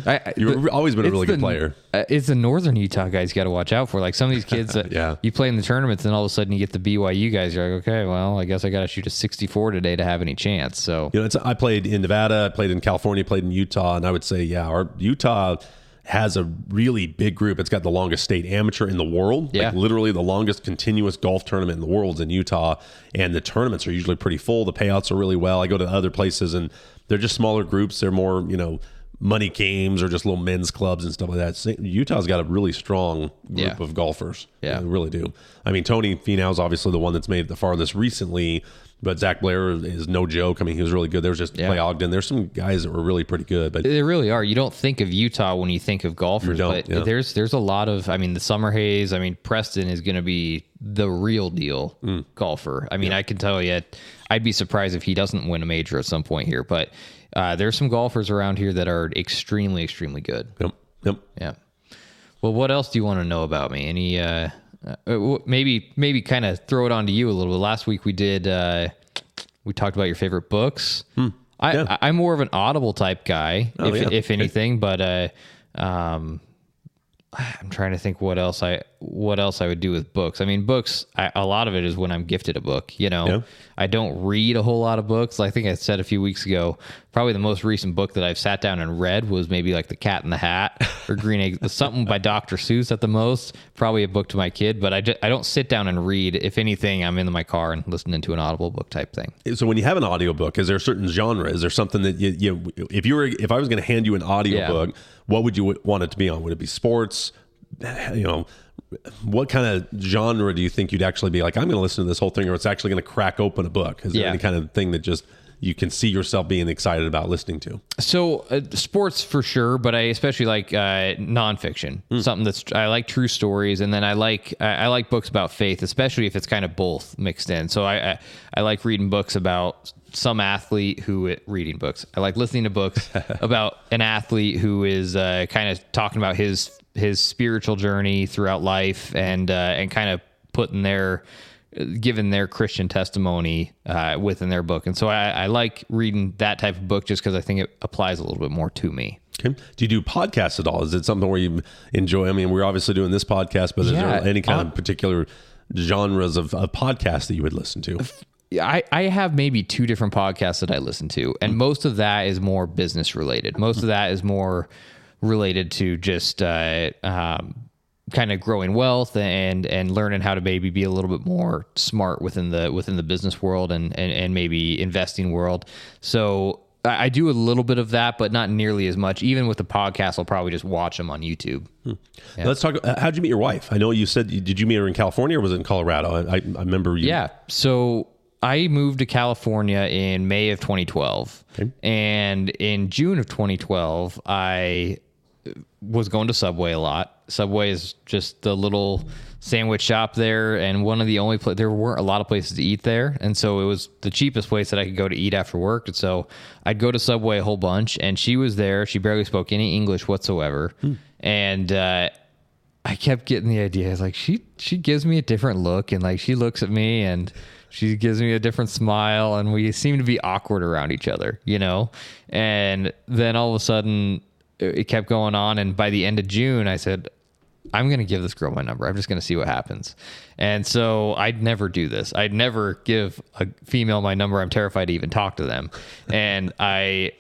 I, 0.06 0.34
You've 0.38 0.68
always 0.70 0.96
been 0.96 1.06
a 1.06 1.12
really 1.12 1.28
the, 1.28 1.34
good 1.34 1.40
player. 1.40 1.76
Uh, 1.94 2.04
it's 2.10 2.28
the 2.28 2.36
Northern 2.36 2.76
Utah 2.76 3.08
guys 3.10 3.34
got 3.34 3.46
to 3.46 3.50
watch 3.50 3.74
out 3.74 3.90
for. 3.90 4.00
Like 4.00 4.16
some 4.16 4.30
of 4.30 4.36
these 4.36 4.46
kids 4.46 4.74
that 4.74 4.92
yeah. 4.92 5.16
you 5.22 5.32
play 5.32 5.50
in 5.50 5.56
the 5.56 5.62
tournaments, 5.62 6.06
and 6.06 6.14
all 6.14 6.24
of 6.24 6.32
a 6.32 6.34
sudden 6.34 6.54
you 6.54 6.60
get 6.60 6.72
the 6.72 6.80
BYU 6.80 7.32
guys. 7.32 7.56
You're 7.56 7.76
like, 7.76 7.88
okay, 7.88 8.06
well, 8.06 8.40
I 8.40 8.46
guess 8.46 8.64
I 8.66 8.70
got 8.70 8.82
to 8.82 8.88
shoot 8.88 9.08
a 9.08 9.10
64 9.10 9.72
today 9.72 9.96
to 9.96 10.04
have 10.04 10.22
any 10.22 10.36
chance. 10.36 10.82
So 10.82 11.10
you 11.14 11.22
know, 11.22 11.30
I 11.44 11.54
played 11.54 11.88
in 11.88 12.02
Nevada, 12.02 12.50
I 12.52 12.56
played 12.56 12.72
in 12.72 12.82
California, 12.82 13.24
played 13.24 13.44
in 13.44 13.52
Utah, 13.52 13.96
and 13.96 14.06
I 14.06 14.12
would 14.12 14.24
say, 14.24 14.44
yeah, 14.44 14.68
our 14.68 14.90
Utah 15.08 15.56
has 16.08 16.38
a 16.38 16.44
really 16.70 17.06
big 17.06 17.36
group. 17.36 17.60
It's 17.60 17.70
got 17.70 17.84
the 17.84 17.90
longest 17.90 18.24
state 18.24 18.46
amateur 18.46 18.88
in 18.88 18.98
the 18.98 19.04
world. 19.04 19.54
Yeah. 19.54 19.66
Like 19.66 19.76
literally 19.76 20.12
the 20.14 20.22
longest 20.22 20.64
continuous 20.64 21.18
golf 21.18 21.44
tournament 21.44 21.76
in 21.76 21.82
the 21.82 21.94
world 21.94 22.16
is 22.16 22.22
in 22.22 22.30
Utah. 22.30 22.76
And 23.14 23.36
the 23.36 23.42
tournaments 23.42 23.86
are 23.88 23.92
usually 23.92 24.16
pretty 24.16 24.38
full. 24.38 24.64
The 24.64 24.72
payouts 24.72 25.12
are 25.12 25.16
really 25.16 25.36
well. 25.36 25.62
I 25.62 25.68
go 25.68 25.78
to 25.78 25.86
other 25.86 26.10
places 26.10 26.54
and 26.54 26.72
they're 27.08 27.18
just 27.18 27.36
smaller 27.36 27.66
groups. 27.66 28.00
They're 28.00 28.12
more, 28.12 28.46
you 28.50 28.56
know, 28.56 28.80
money 29.20 29.50
games 29.50 30.04
or 30.04 30.08
just 30.10 30.26
little 30.26 30.42
men's 30.42 30.70
clubs 30.70 31.04
and 31.04 31.12
stuff 31.14 31.30
like 31.30 31.38
that. 31.40 31.80
Utah's 31.80 32.28
got 32.28 32.40
a 32.40 32.44
really 32.44 32.72
strong 32.72 33.32
group 33.48 33.58
Yeah. 33.60 33.76
of 33.80 33.94
golfers. 33.96 34.46
Yeah. 34.62 34.80
They 34.80 34.86
really 34.86 35.10
do. 35.10 35.34
I 35.66 35.72
mean, 35.72 35.84
Tony 35.84 36.16
Finau 36.16 36.52
is 36.52 36.60
obviously 36.60 36.92
the 36.92 37.00
one 37.00 37.14
that's 37.14 37.28
made 37.28 37.40
it 37.46 37.48
the 37.48 37.56
farthest 37.56 37.96
recently, 37.96 38.64
but 39.02 39.18
Zac 39.18 39.42
Blair 39.42 39.70
is 39.72 40.08
no 40.08 40.28
joke. 40.28 40.62
I 40.62 40.66
mean, 40.66 40.76
he 40.76 40.84
was 40.84 40.92
really 40.92 41.08
good. 41.08 41.24
There 41.24 41.32
was 41.32 41.40
just 41.40 41.58
Yeah. 41.58 41.68
Clay 41.68 41.80
Ogden. 41.80 42.12
There's 42.12 42.28
some 42.28 42.48
guys 42.48 42.84
that 42.84 42.92
were 42.92 43.02
really 43.02 43.24
pretty 43.24 43.44
good, 43.44 43.72
but 43.72 43.84
They 43.84 44.04
really 44.04 44.30
are. 44.30 44.44
You 44.44 44.54
don't 44.54 44.74
think 44.74 45.02
of 45.02 45.12
Utah 45.12 45.56
when 45.56 45.72
you 45.72 45.80
think 45.80 46.04
of 46.04 46.16
golfers, 46.16 46.60
but 46.60 46.88
yeah. 46.88 47.00
there's 47.00 47.34
there's 47.34 47.54
a 47.54 47.60
lot 47.60 47.90
of. 47.90 48.10
I 48.10 48.18
mean, 48.18 48.34
the 48.36 48.40
Summerhays. 48.40 49.14
I 49.14 49.20
mean, 49.20 49.36
Preston 49.42 49.88
is 49.88 50.02
going 50.02 50.16
to 50.16 50.22
be 50.22 50.64
the 50.80 51.10
real 51.10 51.50
deal 51.50 51.98
Mm. 52.04 52.24
golfer. 52.36 52.88
I 52.92 52.98
mean, 52.98 53.12
I 53.14 53.24
can 53.24 53.38
tell 53.38 53.62
you, 53.64 53.82
I'd 54.30 54.44
be 54.44 54.52
surprised 54.52 54.96
if 54.96 55.02
he 55.04 55.16
doesn't 55.16 55.48
win 55.48 55.64
a 55.64 55.66
major 55.66 55.98
at 55.98 56.06
some 56.06 56.22
point 56.24 56.48
here. 56.48 56.64
But 56.64 56.90
uh, 57.36 57.56
there's 57.56 57.78
some 57.78 57.90
golfers 57.90 58.30
around 58.30 58.58
here 58.58 58.74
that 58.74 58.88
are 58.88 59.12
extremely, 59.16 59.84
extremely 59.84 60.22
good. 60.22 60.52
yep, 60.60 60.74
yep. 61.04 61.16
Yeah. 61.40 61.54
Well, 62.42 62.54
what 62.54 62.72
else 62.72 62.90
do 62.90 63.00
you 63.00 63.04
want 63.04 63.20
to 63.20 63.26
know 63.26 63.44
about 63.44 63.72
me? 63.72 63.88
Any 63.88 64.20
uh, 64.20 64.50
uh 65.06 65.38
maybe 65.46 65.92
maybe 65.96 66.22
kind 66.22 66.46
of 66.46 66.60
throw 66.68 66.86
it 66.86 66.92
on 66.92 67.06
to 67.08 67.12
you 67.12 67.30
a 67.30 67.34
little 67.34 67.54
bit. 67.54 67.60
Last 67.60 67.88
week 67.88 68.06
we 68.06 68.14
did 68.14 68.48
uh 68.48 68.90
we 69.64 69.74
talked 69.74 69.96
about 69.98 70.06
your 70.06 70.16
favorite 70.16 70.50
books. 70.50 71.04
I, 71.18 71.22
Hmm. 71.22 71.28
Yeah. 71.62 71.98
I 72.02 72.08
I'm 72.08 72.16
more 72.16 72.34
of 72.34 72.40
an 72.40 72.50
audible 72.54 72.94
type 72.94 73.26
guy, 73.26 73.74
Oh, 73.80 73.94
if 73.94 74.02
yeah. 74.04 74.10
if 74.12 74.32
anything, 74.32 74.80
but 74.80 75.02
uh 75.02 75.28
um 75.76 76.40
I'm 77.34 77.70
trying 77.70 77.92
to 77.92 77.98
think 77.98 78.22
what 78.22 78.38
else 78.38 78.64
I 78.64 78.84
what 79.00 79.40
else 79.40 79.62
I 79.62 79.68
would 79.68 79.80
do 79.80 79.92
with 79.92 80.12
books. 80.14 80.42
I 80.42 80.46
mean, 80.46 80.66
books. 80.66 81.06
I, 81.16 81.32
a 81.36 81.46
lot 81.46 81.68
of 81.68 81.76
it 81.76 81.84
is 81.84 81.96
when 81.96 82.12
I'm 82.12 82.26
gifted 82.26 82.58
a 82.58 82.62
book. 82.62 83.00
You 83.00 83.10
know, 83.10 83.28
Yeah. 83.28 83.42
I 83.78 83.86
don't 83.86 84.24
read 84.24 84.56
a 84.56 84.64
whole 84.64 84.80
lot 84.80 84.98
of 84.98 85.08
books. 85.08 85.40
I 85.40 85.52
think 85.52 85.68
I 85.68 85.76
said 85.76 86.00
a 86.00 86.04
few 86.04 86.22
weeks 86.22 86.46
ago. 86.46 86.78
Probably 87.12 87.34
the 87.34 87.40
most 87.40 87.64
recent 87.64 87.94
book 87.96 88.14
that 88.14 88.24
I've 88.24 88.38
sat 88.38 88.60
down 88.62 88.80
and 88.80 89.00
read 89.00 89.30
was 89.30 89.50
maybe 89.50 89.74
like 89.74 89.88
The 89.88 89.96
Cat 89.96 90.24
in 90.24 90.30
the 90.30 90.38
Hat 90.38 90.82
or 91.08 91.16
Green 91.16 91.40
Egg, 91.42 91.70
something 91.70 92.06
by 92.06 92.18
Dr. 92.18 92.58
Seuss 92.58 92.92
at 92.92 93.02
the 93.02 93.08
most. 93.08 93.56
Probably 93.76 94.04
a 94.04 94.08
book 94.08 94.30
to 94.30 94.38
my 94.38 94.50
kid, 94.50 94.80
but 94.80 94.94
I 94.94 95.02
just, 95.02 95.20
I 95.22 95.30
don't 95.30 95.46
sit 95.46 95.70
down 95.70 95.88
and 95.88 96.06
read. 96.06 96.36
If 96.36 96.58
anything, 96.58 97.04
I'm 97.04 97.18
in 97.20 97.32
my 97.32 97.44
car 97.44 97.74
and 97.74 97.84
listening 97.88 98.22
to 98.22 98.34
an 98.34 98.40
audible 98.40 98.72
book 98.72 98.90
type 98.90 99.14
thing. 99.14 99.32
So 99.56 99.68
when 99.68 99.78
you 99.78 99.84
have 99.84 99.98
an 99.98 100.04
audiobook, 100.04 100.58
is 100.58 100.68
there 100.68 100.78
a 100.78 100.80
certain 100.80 101.08
genre? 101.08 101.50
Is 101.50 101.62
there 101.62 101.70
something 101.70 102.02
that 102.02 102.16
you, 102.18 102.36
you 102.38 102.74
if 102.90 103.06
you 103.06 103.16
were 103.16 103.26
if 103.26 103.52
I 103.52 103.58
was 103.58 103.68
going 103.68 103.82
to 103.82 103.86
hand 103.88 104.06
you 104.06 104.16
an 104.16 104.24
audiobook, 104.24 104.96
what 105.28 105.44
would 105.44 105.56
you 105.58 105.76
want 105.84 106.04
it 106.04 106.12
to 106.12 106.18
be 106.18 106.30
on? 106.30 106.42
Would 106.44 106.54
it 106.54 106.60
be 106.60 106.66
sports? 106.66 107.32
You 107.80 108.24
know, 108.24 108.48
what 109.24 109.50
kind 109.50 109.66
of 109.66 110.02
genre 110.02 110.54
do 110.54 110.62
you 110.62 110.70
think 110.70 110.92
you'd 110.92 111.02
actually 111.02 111.32
be 111.32 111.44
like? 111.44 111.58
I'm 111.58 111.64
going 111.64 111.76
to 111.76 111.80
listen 111.82 112.04
to 112.06 112.08
this 112.08 112.20
whole 112.20 112.30
thing, 112.30 112.48
or 112.50 112.54
it's 112.54 112.66
actually 112.66 112.92
going 112.92 113.04
to 113.04 113.08
crack 113.10 113.40
open 113.40 113.66
a 113.66 113.70
book. 113.70 114.06
Is 114.06 114.14
there 114.14 114.24
Yeah. 114.24 114.30
any 114.30 114.38
kind 114.38 114.56
of 114.56 114.72
thing 114.72 114.92
that 114.92 115.00
just 115.00 115.26
you 115.60 115.74
can 115.74 115.90
see 115.90 116.08
yourself 116.08 116.48
being 116.48 116.70
excited 116.70 117.08
about 117.08 117.28
listening 117.30 117.60
to? 117.62 117.82
So 118.00 118.42
uh, 118.52 118.62
sports 118.74 119.24
for 119.24 119.42
sure, 119.42 119.78
but 119.78 119.96
I 119.96 120.02
especially 120.02 120.46
like 120.46 120.72
uh, 120.74 121.16
nonfiction, 121.18 122.02
something 122.22 122.46
that's 122.46 122.64
I 122.74 122.86
like 122.88 123.08
true 123.08 123.28
stories, 123.28 123.82
and 123.82 123.94
then 123.94 124.04
I 124.04 124.14
like 124.14 124.54
I, 124.60 124.68
I 124.76 124.88
like 124.88 125.10
books 125.10 125.28
about 125.30 125.52
faith, 125.52 125.82
especially 125.82 126.26
if 126.28 126.36
it's 126.36 126.46
kind 126.48 126.64
of 126.64 126.76
both 126.76 127.18
mixed 127.18 127.50
in. 127.50 127.70
So 127.70 127.84
I 127.84 128.12
I, 128.12 128.20
I 128.54 128.62
like 128.62 128.86
reading 128.86 129.10
books 129.10 129.36
about 129.36 129.92
some 130.14 130.40
athlete 130.40 131.00
who 131.02 131.36
reading 131.48 131.78
books. 131.78 132.06
I 132.16 132.20
like 132.20 132.38
listening 132.38 132.64
to 132.64 132.70
books 132.70 133.10
about 133.42 133.78
an 133.92 134.02
athlete 134.02 134.60
who 134.60 134.84
is 134.84 135.16
uh, 135.16 135.46
kind 135.50 135.70
of 135.70 135.92
talking 135.92 136.18
about 136.18 136.36
his 136.36 136.72
his 136.94 137.24
spiritual 137.24 137.76
journey 137.76 138.26
throughout 138.26 138.62
life 138.62 139.16
and 139.16 139.50
uh, 139.50 139.54
and 139.54 139.92
kind 139.92 140.10
of 140.10 140.22
putting 140.54 140.82
their 140.82 141.24
given 142.00 142.30
their 142.32 142.48
Christian 142.48 142.88
testimony 142.88 143.74
uh, 143.86 144.18
within 144.20 144.50
their 144.50 144.64
book. 144.64 144.88
And 144.88 144.98
so 144.98 145.08
I, 145.08 145.30
I 145.30 145.46
like 145.48 145.84
reading 145.90 146.34
that 146.38 146.60
type 146.60 146.76
of 146.76 146.88
book 146.88 147.06
just 147.06 147.22
because 147.22 147.36
I 147.36 147.42
think 147.42 147.60
it 147.60 147.78
applies 147.82 148.20
a 148.20 148.24
little 148.24 148.40
bit 148.40 148.52
more 148.52 148.70
to 148.72 148.92
me. 148.92 149.20
Okay. 149.40 149.56
Do 149.76 149.86
you 149.86 149.90
do 149.90 150.02
podcasts 150.02 150.60
at 150.60 150.68
all? 150.68 150.84
Is 150.84 150.94
it 150.94 151.06
something 151.06 151.30
where 151.30 151.40
you 151.40 151.62
enjoy? 151.94 152.28
I 152.28 152.32
mean, 152.32 152.50
we're 152.50 152.64
obviously 152.64 152.96
doing 152.96 153.12
this 153.12 153.24
podcast, 153.24 153.74
but 153.76 153.86
is 153.86 153.92
there 153.92 154.24
any 154.24 154.42
kind 154.42 154.62
um, 154.62 154.68
of 154.68 154.76
particular 154.76 155.28
genres 155.76 156.38
of, 156.38 156.54
of 156.56 156.72
podcasts 156.72 157.28
that 157.28 157.36
you 157.36 157.44
would 157.44 157.54
listen 157.54 157.82
to? 157.84 158.00
I, 158.54 158.84
I 158.92 159.04
have 159.04 159.34
maybe 159.36 159.62
two 159.64 159.86
different 159.86 160.14
podcasts 160.14 160.62
that 160.62 160.72
I 160.72 160.78
listen 160.78 161.10
to, 161.10 161.36
and 161.42 161.58
most 161.58 161.84
of 161.86 161.98
that 161.98 162.28
is 162.28 162.40
more 162.40 162.66
business 162.66 163.16
related. 163.16 163.58
Most 163.58 163.78
of 163.82 163.88
that 163.88 164.12
is 164.12 164.24
more 164.24 164.70
related 165.22 165.72
to 165.72 165.98
just 165.98 166.42
uh, 166.42 166.92
um, 167.04 167.56
kind 168.14 168.32
of 168.32 168.40
growing 168.40 168.74
wealth 168.74 169.18
and 169.18 169.66
and 169.66 169.92
learning 169.92 170.22
how 170.22 170.34
to 170.34 170.42
maybe 170.42 170.70
be 170.70 170.84
a 170.84 170.90
little 170.90 171.10
bit 171.10 171.26
more 171.26 171.66
smart 171.76 172.22
within 172.22 172.50
the 172.50 172.72
within 172.72 172.96
the 172.96 173.04
business 173.04 173.42
world 173.42 173.72
and 173.72 173.98
and, 174.00 174.12
and 174.14 174.34
maybe 174.34 174.82
investing 174.82 175.32
world. 175.32 175.66
So 176.00 176.62
I 176.86 177.06
I 177.06 177.10
do 177.10 177.30
a 177.30 177.32
little 177.32 177.66
bit 177.66 177.80
of 177.80 177.90
that, 177.90 178.18
but 178.18 178.32
not 178.32 178.50
nearly 178.50 178.88
as 178.88 178.96
much. 178.96 179.24
Even 179.24 179.48
with 179.48 179.58
the 179.58 179.66
podcast, 179.66 180.18
I'll 180.20 180.24
probably 180.26 180.52
just 180.52 180.64
watch 180.64 180.96
them 180.96 181.10
on 181.10 181.22
YouTube. 181.22 181.66
Let's 182.38 182.62
talk. 182.62 182.76
uh, 182.82 182.98
How'd 182.98 183.18
you 183.18 183.22
meet 183.22 183.30
your 183.30 183.38
wife? 183.40 183.68
I 183.74 183.78
know 183.78 183.92
you 183.92 184.06
said 184.06 184.30
did 184.30 184.58
you 184.58 184.66
meet 184.66 184.76
her 184.76 184.88
in 184.88 184.94
California 184.94 185.38
or 185.38 185.42
was 185.42 185.52
it 185.52 185.56
in 185.56 185.64
Colorado? 185.64 186.12
I, 186.30 186.36
I, 186.36 186.36
I 186.36 186.60
remember 186.60 186.96
you. 186.98 187.10
Yeah. 187.10 187.28
So 187.50 188.08
I 188.42 188.68
moved 188.68 189.00
to 189.00 189.06
California 189.06 189.80
in 189.80 190.28
May 190.28 190.52
of 190.52 190.60
2012. 190.60 191.44
Okay. 191.54 191.72
And 191.82 192.50
in 192.50 192.90
June 192.90 193.20
of 193.20 193.28
2012, 193.28 194.22
I 194.26 194.98
was 195.82 196.10
going 196.10 196.28
to 196.28 196.34
Subway 196.34 196.72
a 196.72 196.80
lot. 196.80 197.24
Subway 197.28 197.72
is 197.72 197.94
just 198.06 198.42
the 198.42 198.56
little 198.56 199.08
sandwich 199.40 199.82
shop 199.82 200.14
there, 200.16 200.58
and 200.58 200.84
one 200.84 201.02
of 201.02 201.08
the 201.08 201.20
only 201.20 201.38
pla- 201.38 201.54
there 201.54 201.72
weren't 201.72 202.00
a 202.00 202.04
lot 202.04 202.22
of 202.22 202.28
places 202.28 202.58
to 202.58 202.64
eat 202.64 202.84
there, 202.84 203.18
and 203.22 203.36
so 203.36 203.60
it 203.60 203.66
was 203.66 203.90
the 204.02 204.10
cheapest 204.10 204.50
place 204.50 204.70
that 204.70 204.80
I 204.80 204.86
could 204.86 204.96
go 204.96 205.08
to 205.08 205.16
eat 205.16 205.34
after 205.34 205.58
work. 205.58 205.88
And 205.88 205.96
so 205.96 206.28
I'd 206.66 206.80
go 206.80 206.92
to 206.92 207.00
Subway 207.00 207.40
a 207.40 207.44
whole 207.44 207.58
bunch, 207.58 207.98
and 208.00 208.18
she 208.18 208.38
was 208.38 208.56
there. 208.56 208.86
She 208.86 209.00
barely 209.00 209.26
spoke 209.26 209.52
any 209.52 209.76
English 209.76 210.08
whatsoever, 210.08 210.74
and 211.20 211.72
uh, 211.72 212.10
I 212.86 212.96
kept 212.96 213.26
getting 213.26 213.50
the 213.50 213.60
idea. 213.60 213.92
It's 213.92 214.02
like 214.02 214.16
she 214.16 214.44
she 214.58 214.78
gives 214.78 215.06
me 215.06 215.18
a 215.18 215.22
different 215.22 215.60
look, 215.60 215.92
and 215.92 216.02
like 216.02 216.20
she 216.20 216.36
looks 216.36 216.64
at 216.64 216.70
me 216.70 217.04
and 217.04 217.32
she 217.70 217.96
gives 217.96 218.22
me 218.22 218.34
a 218.34 218.40
different 218.40 218.70
smile, 218.70 219.36
and 219.36 219.54
we 219.54 219.72
seem 219.72 219.98
to 219.98 220.04
be 220.04 220.20
awkward 220.22 220.64
around 220.64 220.92
each 220.92 221.08
other, 221.08 221.40
you 221.46 221.60
know. 221.60 221.92
And 222.30 222.94
then 223.08 223.36
all 223.36 223.50
of 223.50 223.56
a 223.56 223.64
sudden, 223.64 224.22
it 224.60 224.86
kept 224.86 225.08
going 225.08 225.36
on, 225.36 225.58
and 225.58 225.76
by 225.76 225.90
the 225.90 226.06
end 226.06 226.20
of 226.20 226.28
June, 226.28 226.68
I 226.68 226.78
said. 226.78 227.10
I'm 227.74 227.90
going 227.90 228.00
to 228.00 228.06
give 228.06 228.22
this 228.22 228.34
girl 228.34 228.52
my 228.52 228.62
number. 228.62 228.88
I'm 228.88 228.96
just 228.96 229.10
going 229.10 229.20
to 229.20 229.26
see 229.26 229.36
what 229.36 229.46
happens. 229.46 229.98
And 230.38 230.66
so 230.66 231.16
I'd 231.16 231.44
never 231.44 231.68
do 231.68 231.90
this. 231.90 232.14
I'd 232.16 232.32
never 232.32 232.76
give 232.86 233.22
a 233.36 233.48
female 233.66 234.00
my 234.00 234.14
number. 234.14 234.40
I'm 234.40 234.50
terrified 234.50 234.86
to 234.86 234.94
even 234.94 235.10
talk 235.10 235.36
to 235.36 235.44
them. 235.44 235.70
And 236.10 236.54
I 236.60 237.12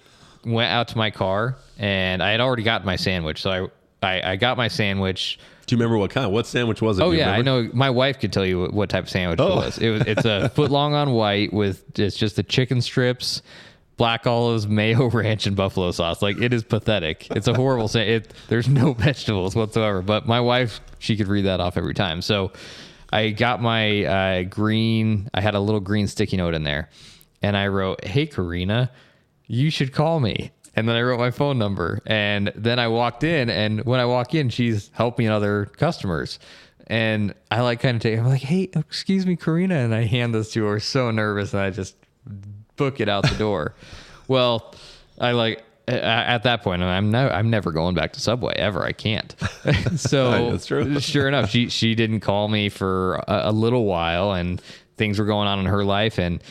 went 0.46 0.72
out 0.72 0.88
to 0.88 0.98
my 0.98 1.12
car 1.12 1.58
and 1.78 2.24
I 2.24 2.32
had 2.32 2.40
already 2.40 2.64
gotten 2.64 2.86
my 2.86 2.96
sandwich. 2.96 3.42
So 3.42 3.52
I, 3.52 3.68
I, 4.02 4.32
I 4.32 4.36
got 4.36 4.58
my 4.58 4.68
sandwich. 4.68 5.40
Do 5.66 5.76
you 5.76 5.80
remember 5.80 5.98
what 5.98 6.12
kind? 6.12 6.32
What 6.32 6.46
sandwich 6.48 6.82
was 6.82 7.00
it? 7.00 7.04
Oh 7.04 7.12
yeah, 7.12 7.32
I 7.32 7.42
know. 7.42 7.70
My 7.74 7.90
wife 7.90 8.20
could 8.20 8.32
tell 8.32 8.46
you 8.46 8.62
what, 8.62 8.74
what 8.74 8.90
type 8.90 9.04
of 9.06 9.10
sandwich 9.10 9.40
Oh. 9.42 9.54
it 9.54 9.56
was. 9.56 9.78
It 9.80 9.90
was. 9.90 10.02
It's 10.04 10.26
a 10.26 10.50
foot 10.56 10.72
long 10.72 10.94
on 10.94 11.12
white 11.12 11.52
with 11.52 11.84
it's 12.00 12.16
just 12.16 12.36
the 12.38 12.44
chicken 12.44 12.80
strips, 12.82 13.42
black 13.98 14.26
olives, 14.26 14.66
mayo 14.68 15.10
ranch, 15.12 15.46
and 15.46 15.56
buffalo 15.58 15.92
sauce. 15.92 16.22
Like 16.22 16.40
it 16.40 16.54
is 16.54 16.64
pathetic. 16.64 17.28
It's 17.32 17.48
a 17.48 17.54
horrible 17.54 17.88
sandwich. 17.90 18.24
It 18.28 18.34
there's 18.48 18.70
no 18.70 18.94
vegetables 18.98 19.56
whatsoever. 19.56 20.02
But 20.02 20.26
my 20.26 20.40
wife, 20.40 20.80
she 21.00 21.18
could 21.18 21.28
read 21.28 21.46
that 21.46 21.60
off 21.60 21.76
every 21.76 21.94
time. 21.94 22.22
So 22.22 22.54
I 23.12 23.32
got 23.32 23.62
my 23.62 24.06
uh, 24.06 24.44
green. 24.44 25.30
I 25.34 25.42
had 25.42 25.56
a 25.56 25.60
little 25.60 25.82
green 25.82 26.08
sticky 26.08 26.38
note 26.38 26.54
in 26.54 26.64
there, 26.64 26.90
and 27.42 27.58
I 27.58 27.68
wrote, 27.68 28.06
"Hey 28.06 28.26
Karina, 28.26 28.90
you 29.48 29.70
should 29.70 29.92
call 29.92 30.22
me." 30.22 30.52
And 30.78 30.88
then 30.88 30.96
I 30.96 31.02
wrote 31.02 31.20
my 31.20 31.32
phone 31.32 31.58
number. 31.58 32.02
And 32.06 32.54
then 32.56 32.78
I 32.78 32.88
walked 32.88 33.24
in, 33.24 33.50
and 33.50 33.84
when 33.84 34.00
I 34.00 34.06
walk 34.06 34.36
in, 34.36 34.50
she's 34.50 34.92
helping 34.94 35.28
other 35.28 35.66
customers. 35.66 36.38
And 36.86 37.34
I 37.50 37.62
like 37.62 37.82
kind 37.82 37.96
of 37.96 38.02
take, 38.02 38.18
I'm 38.18 38.28
like, 38.28 38.44
hey, 38.44 38.70
excuse 38.76 39.26
me, 39.26 39.36
Karina. 39.36 39.76
And 39.76 39.94
I 39.94 40.06
hand 40.06 40.36
this 40.36 40.54
to 40.54 40.64
her, 40.66 40.80
so 40.80 41.10
nervous, 41.10 41.54
and 41.54 41.62
I 41.64 41.72
just 41.72 41.96
book 42.76 43.02
it 43.02 43.10
out 43.10 43.28
the 43.28 43.36
door. 43.40 43.74
well, 44.28 44.74
I 45.20 45.32
like, 45.32 45.64
at 45.88 46.44
that 46.44 46.64
point, 46.64 46.84
I'm 46.84 47.12
no, 47.12 47.30
I'm 47.30 47.50
never 47.50 47.72
going 47.72 47.96
back 47.96 48.14
to 48.14 48.20
Subway 48.20 48.54
ever. 48.58 48.84
I 48.84 48.92
can't. 48.92 49.34
so 49.96 50.58
true. 50.66 51.00
sure 51.00 51.30
enough, 51.30 51.50
she 51.50 51.70
she 51.70 51.96
didn't 51.96 52.20
call 52.20 52.50
me 52.50 52.68
for 52.68 53.16
a, 53.26 53.44
a 53.46 53.52
little 53.54 53.86
while, 53.86 54.34
and 54.34 54.62
things 54.98 55.18
were 55.18 55.24
going 55.26 55.48
on 55.48 55.60
in 55.60 55.66
her 55.66 55.86
life, 55.86 56.18
and 56.20 56.44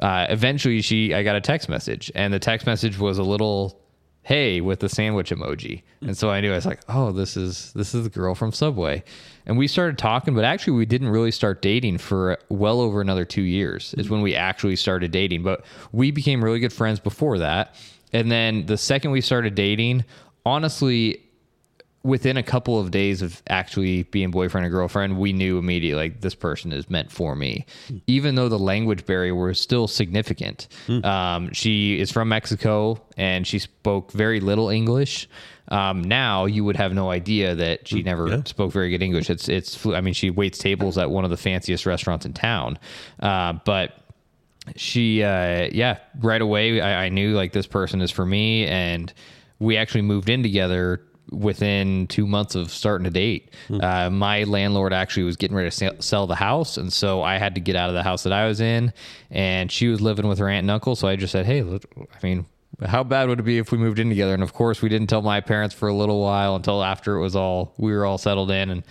uh, 0.00 0.26
eventually 0.28 0.80
she 0.80 1.14
I 1.14 1.22
got 1.22 1.36
a 1.36 1.40
text 1.40 1.68
message, 1.68 2.10
and 2.14 2.32
the 2.32 2.38
text 2.38 2.66
message 2.66 2.98
was 2.98 3.18
a 3.18 3.22
little 3.22 3.80
hey 4.22 4.60
with 4.62 4.80
the 4.80 4.88
sandwich 4.88 5.30
emoji, 5.30 5.82
and 6.00 6.16
so 6.16 6.30
I 6.30 6.40
knew 6.40 6.52
I 6.52 6.56
was 6.56 6.66
like, 6.66 6.80
oh, 6.88 7.12
this 7.12 7.36
is 7.36 7.72
this 7.74 7.94
is 7.94 8.04
the 8.04 8.10
girl 8.10 8.34
from 8.34 8.52
Subway, 8.52 9.04
and 9.46 9.56
we 9.56 9.68
started 9.68 9.98
talking, 9.98 10.34
but 10.34 10.44
actually 10.44 10.74
we 10.74 10.86
didn't 10.86 11.08
really 11.08 11.30
start 11.30 11.62
dating 11.62 11.98
for 11.98 12.38
well 12.48 12.80
over 12.80 13.00
another 13.00 13.24
two 13.24 13.42
years 13.42 13.94
is 13.94 14.10
when 14.10 14.22
we 14.22 14.34
actually 14.34 14.76
started 14.76 15.10
dating, 15.10 15.42
but 15.42 15.64
we 15.92 16.10
became 16.10 16.42
really 16.42 16.60
good 16.60 16.72
friends 16.72 16.98
before 17.00 17.38
that, 17.38 17.74
and 18.12 18.30
then 18.30 18.66
the 18.66 18.78
second 18.78 19.10
we 19.10 19.20
started 19.20 19.54
dating, 19.54 20.04
honestly 20.44 21.20
within 22.04 22.36
a 22.36 22.42
couple 22.42 22.78
of 22.78 22.90
days 22.90 23.22
of 23.22 23.42
actually 23.48 24.02
being 24.04 24.30
boyfriend 24.30 24.66
and 24.66 24.72
girlfriend, 24.72 25.18
we 25.18 25.32
knew 25.32 25.56
immediately 25.58 26.10
like 26.10 26.20
this 26.20 26.34
person 26.34 26.70
is 26.70 26.88
meant 26.90 27.10
for 27.10 27.34
me, 27.34 27.64
even 28.06 28.34
though 28.34 28.50
the 28.50 28.58
language 28.58 29.06
barrier 29.06 29.34
was 29.34 29.58
still 29.58 29.88
significant. 29.88 30.68
Um, 31.02 31.50
she 31.52 31.98
is 31.98 32.12
from 32.12 32.28
Mexico 32.28 33.00
and 33.16 33.46
she 33.46 33.58
spoke 33.58 34.12
very 34.12 34.38
little 34.40 34.68
English. 34.68 35.28
Um, 35.68 36.04
now 36.04 36.44
you 36.44 36.62
would 36.62 36.76
have 36.76 36.92
no 36.92 37.10
idea 37.10 37.54
that 37.54 37.88
she 37.88 38.02
never 38.02 38.42
spoke 38.44 38.70
very 38.70 38.90
good 38.90 39.02
English. 39.02 39.30
It's 39.30 39.48
it's. 39.48 39.74
flu- 39.74 39.94
I 39.94 40.02
mean, 40.02 40.12
she 40.12 40.28
waits 40.28 40.58
tables 40.58 40.98
at 40.98 41.10
one 41.10 41.24
of 41.24 41.30
the 41.30 41.38
fanciest 41.38 41.86
restaurants 41.86 42.26
in 42.26 42.34
town, 42.34 42.78
uh, 43.20 43.54
but 43.64 43.96
she 44.76 45.22
uh 45.22 45.68
yeah 45.72 45.98
right 46.20 46.40
away 46.40 46.80
I, 46.80 47.04
I 47.04 47.08
knew 47.10 47.34
like 47.34 47.52
this 47.52 47.66
person 47.66 48.00
is 48.00 48.10
for 48.10 48.24
me 48.24 48.66
and 48.66 49.12
we 49.58 49.76
actually 49.76 50.00
moved 50.00 50.30
in 50.30 50.42
together 50.42 51.02
within 51.30 52.06
two 52.06 52.26
months 52.26 52.54
of 52.54 52.70
starting 52.70 53.04
to 53.04 53.10
date. 53.10 53.50
Uh, 53.82 54.10
my 54.10 54.44
landlord 54.44 54.92
actually 54.92 55.22
was 55.22 55.36
getting 55.36 55.56
ready 55.56 55.70
to 55.70 56.02
sell, 56.02 56.26
the 56.26 56.34
house 56.34 56.78
and 56.78 56.90
so 56.92 57.22
i 57.22 57.36
had 57.36 57.54
to 57.54 57.60
get 57.60 57.76
out 57.76 57.90
of 57.90 57.94
the 57.94 58.02
house 58.02 58.22
that 58.22 58.32
i 58.32 58.46
was 58.46 58.60
in 58.60 58.92
and 59.30 59.70
she 59.70 59.88
was 59.88 60.00
living 60.00 60.26
with 60.26 60.38
her 60.38 60.48
aunt 60.48 60.62
and 60.64 60.70
uncle 60.70 60.96
so 60.96 61.06
i 61.06 61.16
just 61.16 61.32
said 61.32 61.44
hey 61.44 61.60
i 61.60 62.18
mean 62.22 62.46
how 62.82 63.04
bad 63.04 63.28
would 63.28 63.40
it 63.40 63.44
be 63.44 63.58
if 63.58 63.72
we 63.72 63.78
moved 63.78 63.98
in 63.98 64.08
together? 64.08 64.34
And 64.34 64.42
of 64.42 64.52
course 64.52 64.82
we 64.82 64.88
didn't 64.88 65.08
tell 65.08 65.22
my 65.22 65.40
parents 65.40 65.74
for 65.74 65.88
a 65.88 65.94
little 65.94 66.20
while 66.20 66.56
until 66.56 66.82
after 66.82 67.16
it 67.16 67.20
was 67.20 67.36
all 67.36 67.74
we 67.76 67.92
were 67.92 68.04
all 68.04 68.18
settled 68.18 68.50
in 68.50 68.70
and 68.70 68.82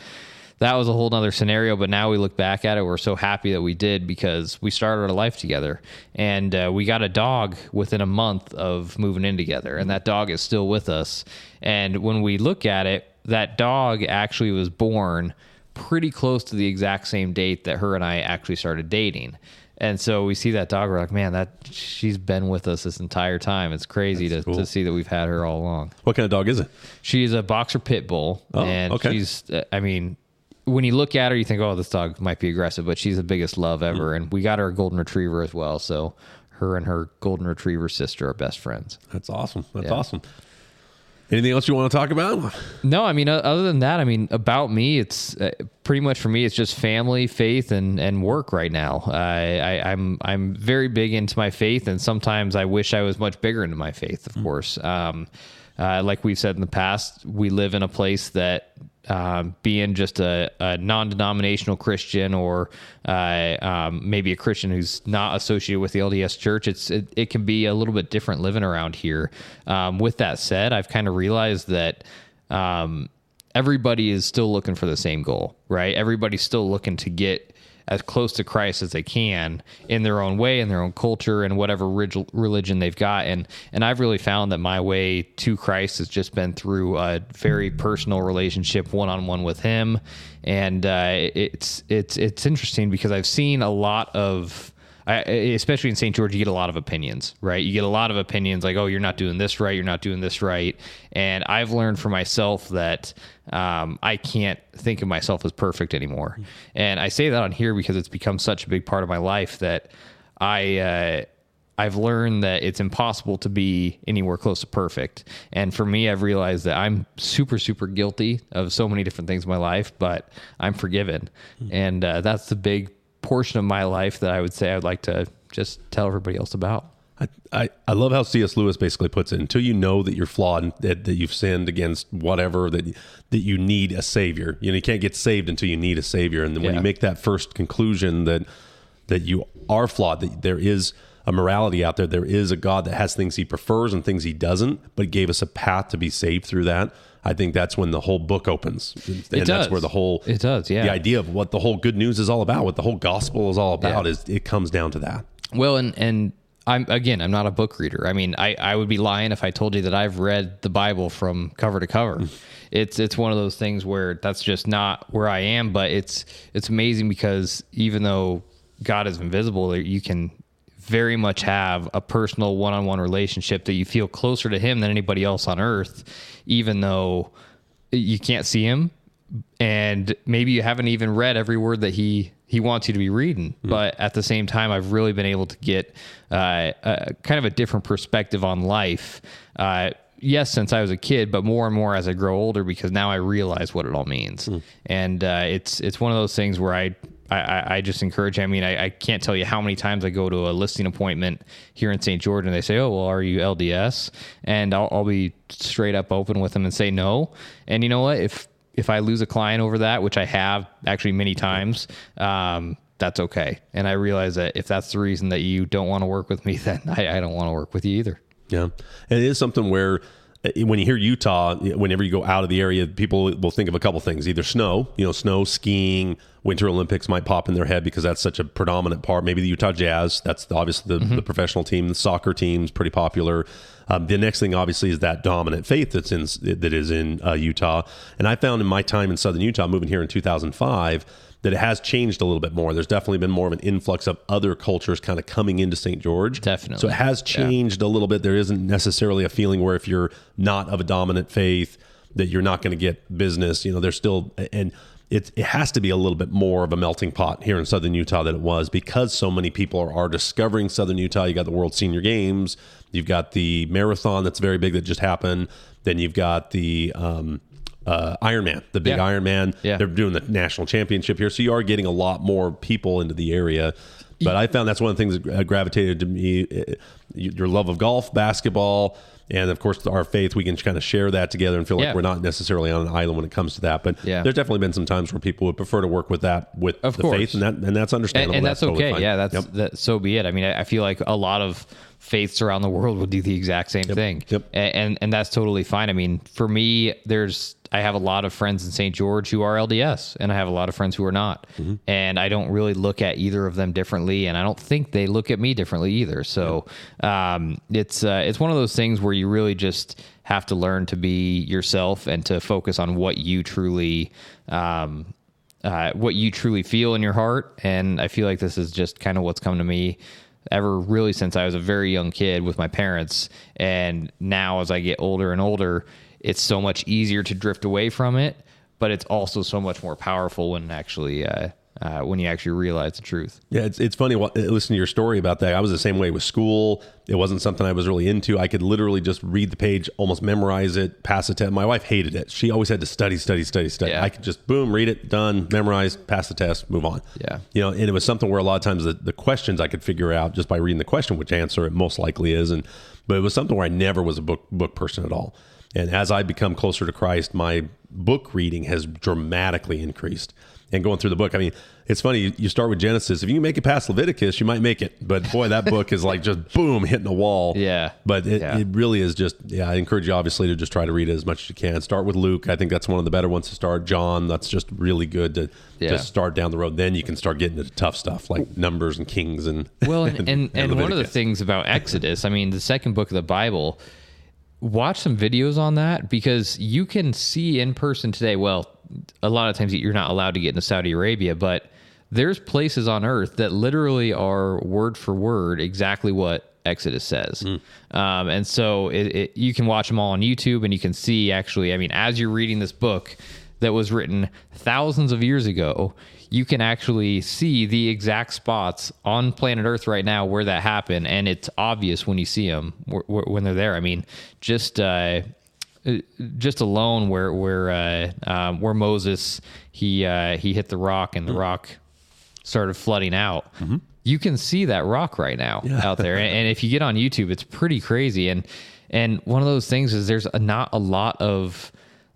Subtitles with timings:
[0.63, 1.75] that was a whole nother scenario.
[1.75, 4.71] But now we look back at it, we're so happy that we did because we
[4.71, 5.81] started our life together,
[6.15, 10.05] and uh, we got a dog within a month of moving in together, and that
[10.05, 11.25] dog is still with us.
[11.61, 15.33] And when we look at it, that dog actually was born
[15.73, 19.37] pretty close to the exact same date that her and I actually started dating.
[19.79, 22.99] And so we see that dog, we're like, man, that she's been with us this
[22.99, 23.73] entire time.
[23.73, 24.53] It's crazy to, cool.
[24.55, 25.91] to see that we've had her all along.
[26.03, 26.69] What kind of dog is it?
[27.01, 29.11] She's a boxer pit bull, Oh, and okay.
[29.11, 29.49] she's.
[29.49, 30.15] uh, I mean,
[30.65, 33.17] when you look at her, you think, "Oh, this dog might be aggressive," but she's
[33.17, 34.13] the biggest love ever.
[34.13, 34.15] Mm.
[34.15, 36.15] And we got her a golden retriever as well, so
[36.49, 38.97] her and her golden retriever sister are best friends.
[39.11, 39.65] That's awesome.
[39.73, 39.93] That's Yeah.
[39.93, 40.21] awesome.
[41.31, 42.53] Anything else you want to talk about?
[42.83, 45.51] No, I mean, other than that, I mean, about me, it's uh,
[45.83, 49.03] pretty much for me, it's just family, faith, and and work right now.
[49.07, 53.17] I, I I'm I'm very big into my faith, and sometimes I wish I was
[53.17, 54.27] much bigger into my faith.
[54.27, 55.27] Of course, um,
[55.79, 58.73] uh, like we've said in the past, we live in a place that.
[59.09, 62.69] Um, being just a, a non-denominational Christian or
[63.05, 67.29] uh, um, maybe a Christian who's not associated with the LDS Church, it's it, it
[67.29, 69.29] can be a little bit different living around here.
[69.67, 72.05] Um, with that said, I've kind of realized that
[72.49, 73.09] um,
[73.55, 75.95] everybody is still looking for the same goal, right?
[75.95, 77.52] Everybody's still looking to get
[77.87, 81.43] as close to Christ as they can in their own way, in their own culture,
[81.43, 83.25] and whatever reg- religion they've got.
[83.25, 87.21] And and I've really found that my way to Christ has just been through a
[87.35, 89.99] very personal relationship, one on one with Him.
[90.43, 94.72] And uh, it's it's it's interesting because I've seen a lot of
[95.05, 96.15] I, especially in St.
[96.15, 97.63] George, you get a lot of opinions, right?
[97.63, 100.01] You get a lot of opinions like, oh, you're not doing this right, you're not
[100.01, 100.79] doing this right.
[101.11, 103.13] And I've learned for myself that
[103.51, 106.37] um, I can't think of myself as perfect anymore.
[106.75, 109.17] And I say that on here because it's become such a big part of my
[109.17, 109.91] life that
[110.39, 110.77] I.
[110.77, 111.23] Uh,
[111.75, 115.23] I've learned that it's impossible to be anywhere close to perfect.
[115.51, 119.43] And for me, I've realized that I'm super, super guilty of so many different things
[119.43, 121.31] in my life, but I'm forgiven.
[121.71, 122.91] And uh, that's the big
[123.23, 126.53] portion of my life that I would say I'd like to just tell everybody else
[126.53, 126.85] about.
[127.19, 128.57] I, I, I love how C.S.
[128.57, 129.39] Lewis basically puts it.
[129.39, 132.85] Until you know that you're flawed, and that, that you've sinned against whatever, that
[133.29, 134.57] that you need a savior.
[134.61, 136.43] You know, you can't get saved until you need a savior.
[136.43, 136.79] And then when Yeah.
[136.79, 138.43] you make that first conclusion that
[139.07, 140.93] that you are flawed, that there is
[141.25, 144.23] a morality out there, there is a God that has things He prefers and things
[144.23, 146.93] He doesn't, but gave us a path to be saved through that.
[147.25, 149.69] I think that's when the whole book opens, and that's does.
[149.69, 150.83] where the whole It does, yeah.
[150.83, 153.49] the idea of what the whole good news is all about, what the whole gospel
[153.49, 154.11] is all about, Yeah.
[154.11, 155.25] is it comes down to that.
[155.53, 156.33] Well, and and
[156.67, 158.05] I'm again, I'm not a book reader.
[158.07, 160.69] I mean, I, I would be lying if I told you that I've read the
[160.69, 162.19] Bible from cover to cover.
[162.19, 162.25] Hmm.
[162.71, 165.71] it's it's one of those things where that's just not where I am.
[165.71, 168.43] But it's it's amazing because even though
[168.81, 170.31] God is invisible, you can
[170.83, 175.23] very much have a personal one-on-one relationship that you feel closer to Him than anybody
[175.23, 176.03] else on earth,
[176.45, 177.31] even though
[177.91, 178.91] you can't see Him.
[179.59, 183.09] And maybe you haven't even read every word that he he wants you to be
[183.09, 183.55] reading.
[183.63, 185.95] But at the same time i've really been able to get
[186.29, 189.21] uh, a, kind of a different perspective on life
[189.55, 192.63] uh, yes since i was a kid but more and more as i grow older
[192.63, 194.47] because now i realize what it all means.
[194.85, 196.95] And uh, it's it's one of those things where i
[197.33, 198.39] I- I, I just encourage.
[198.39, 200.85] I mean, I, I can't tell you how many times I go to a listing
[200.85, 201.41] appointment
[201.73, 202.21] here in St.
[202.21, 204.11] George, and they say, "Oh, well, are you LDS?"
[204.43, 207.33] And I'll, I'll be straight up open with them and say no.
[207.67, 208.19] And you know what?
[208.19, 212.77] If if I lose a client over that, which I have actually many times, um,
[212.97, 213.59] that's okay.
[213.73, 216.45] And I realize that if that's the reason that you don't want to work with
[216.45, 218.19] me, then I, I don't want to work with you either.
[218.49, 218.63] Yeah.
[219.09, 220.01] And it is something where
[220.57, 223.75] when you hear Utah, whenever you go out of the area, people will think of
[223.75, 227.65] a couple things either snow, you know, snow, skiing, Winter Olympics might pop in their
[227.65, 229.23] head because that's such a predominant part.
[229.23, 233.45] Maybe the Utah Jazz, that's obviously the, the professional team, the soccer team's pretty popular.
[233.87, 236.23] Um, the next thing, obviously, is that dominant faith that's in
[236.59, 237.83] that is in uh, Utah.
[238.19, 241.05] And I found in my time in Southern Utah, moving here in 2005,
[241.43, 242.73] that it has changed a little bit more.
[242.73, 246.01] There's definitely been more of an influx of other cultures kind of coming into St.
[246.01, 246.41] George.
[246.41, 246.81] Definitely.
[246.81, 248.23] So it has changed a little bit.
[248.23, 251.77] There isn't necessarily a feeling where if you're not of a dominant faith,
[252.15, 253.65] that you're not going to get business.
[253.65, 254.71] You know, there's still and
[255.09, 257.65] it, it has to be a little bit more of a melting pot here in
[257.65, 261.25] southern Utah than it was because so many people are, are discovering southern Utah.
[261.25, 262.57] You got the World Senior Games,
[262.91, 265.49] you've got the marathon that's very big that just happened.
[265.83, 267.41] Then you've got the um,
[267.85, 269.09] uh, Ironman, the big Yeah.
[269.09, 269.55] Ironman.
[269.63, 269.77] Yeah.
[269.77, 273.13] They're doing the national championship here, so you are getting a lot more people into
[273.13, 273.73] the area.
[274.21, 276.75] But I found that's one of the things that uh, gravitated to me: uh,
[277.13, 278.97] your love of golf, basketball,
[279.29, 280.33] and of course our faith.
[280.33, 281.93] We can kind of share that together and feel like Yeah.
[281.93, 283.83] we're not necessarily on an island when it comes to that.
[283.83, 284.23] But Yeah.
[284.23, 286.95] there's definitely been some times where people would prefer to work with that with Of
[286.95, 287.17] the course.
[287.17, 288.35] faith, and that and that's understandable.
[288.37, 288.93] and that's, totally okay.
[288.93, 289.01] fine.
[289.01, 289.43] Yeah, that's Yep.
[289.53, 289.77] that.
[289.77, 290.25] So be it.
[290.25, 291.65] I mean, I, I feel like a lot of
[291.99, 294.43] faiths around the world would do the exact same thing, Yep.
[294.53, 295.89] A- and and that's totally fine.
[295.89, 298.93] I mean, for me, there's I have a lot of friends in St.
[298.95, 301.75] George who are LDS, and I have a lot of friends who are not, Mm-hmm.
[301.87, 305.07] and I don't really look at either of them differently, and I don't think they
[305.07, 306.23] look at me differently either.
[306.23, 306.65] So
[307.01, 310.85] um, it's uh, it's one of those things where you really just have to learn
[310.85, 314.11] to be yourself and to focus on what you truly
[314.49, 315.13] um,
[315.63, 317.59] uh, what you truly feel in your heart.
[317.63, 319.97] And I feel like this is just kind of what's come to me
[320.51, 323.29] ever really since I was a very young kid with my parents.
[323.55, 325.85] And now as I get older and older,
[326.23, 328.35] it's so much easier to drift away from it,
[328.79, 331.49] but it's also so much more powerful when actually, uh,
[331.81, 333.41] uh, when you actually realize the truth.
[333.49, 334.15] Yeah, it's, it's funny.
[334.15, 335.53] What, listen to your story about that.
[335.53, 336.81] I was the same way with school.
[337.09, 338.39] It wasn't something I was really into.
[338.39, 341.51] I could literally just read the page, almost memorize it, pass the test.
[341.51, 342.31] My wife hated it.
[342.31, 343.91] She always had to study, study, study, study.
[343.91, 344.03] Yeah.
[344.03, 347.01] I could just boom, read it, done, memorize, pass the test, move on.
[347.19, 347.39] Yeah.
[347.53, 349.67] you know, and it was something where a lot of times the, the questions I
[349.67, 352.65] could figure out just by reading the question, which answer it most likely is, and
[353.07, 355.35] but it was something where I never was a book book person at all.
[355.75, 360.33] And as I become closer to Christ, my book reading has dramatically increased.
[360.71, 361.51] And going through the book, I mean,
[361.85, 362.33] it's funny.
[362.35, 363.21] You, start with Genesis.
[363.21, 365.07] If you make it past Leviticus, you might make it.
[365.07, 367.53] But boy, that book is like just boom, hitting the wall.
[367.63, 367.91] Yeah.
[368.07, 368.57] But it, Yeah.
[368.57, 371.13] it really is just, yeah, I encourage you obviously to just try to read it
[371.13, 371.79] as much as you can.
[371.81, 372.49] Start with Luke.
[372.49, 373.85] I think that's one of the better ones to start.
[373.85, 375.89] John, that's just really good to Yeah.
[375.89, 376.75] just start down the road.
[376.77, 380.27] Then you can start getting into tough stuff like Numbers and Kings and Well, and,
[380.29, 383.21] and, and one of the things about Exodus, I mean, the second book of the
[383.21, 383.79] Bible,
[384.63, 388.35] watch some videos on that because you can see in person today.
[388.35, 388.69] Well,
[389.21, 391.65] a lot of times you're not allowed to get into Saudi Arabia, but
[392.11, 397.43] there's places on earth that literally are word for word exactly what Exodus says.
[397.91, 400.93] Um, and so it, it, you can watch them all on YouTube and you can
[400.93, 403.17] see actually, I mean, as you're reading this book
[403.59, 405.93] that was written thousands of years ago,
[406.33, 411.05] you can actually see the exact spots on planet Earth right now where that happened,
[411.05, 413.75] and it's obvious when you see them when they're there.
[413.75, 414.03] I mean,
[414.41, 415.21] just uh,
[416.39, 419.41] just alone where where uh, um, where Moses
[419.71, 421.69] he uh, he hit the rock and the rock
[422.43, 423.45] started flooding out.
[424.01, 426.95] You can see that rock right now out there, and, and if you get on
[426.95, 428.29] YouTube, it's pretty crazy.
[428.29, 428.47] And
[428.89, 431.71] and one of those things is there's a, not a lot of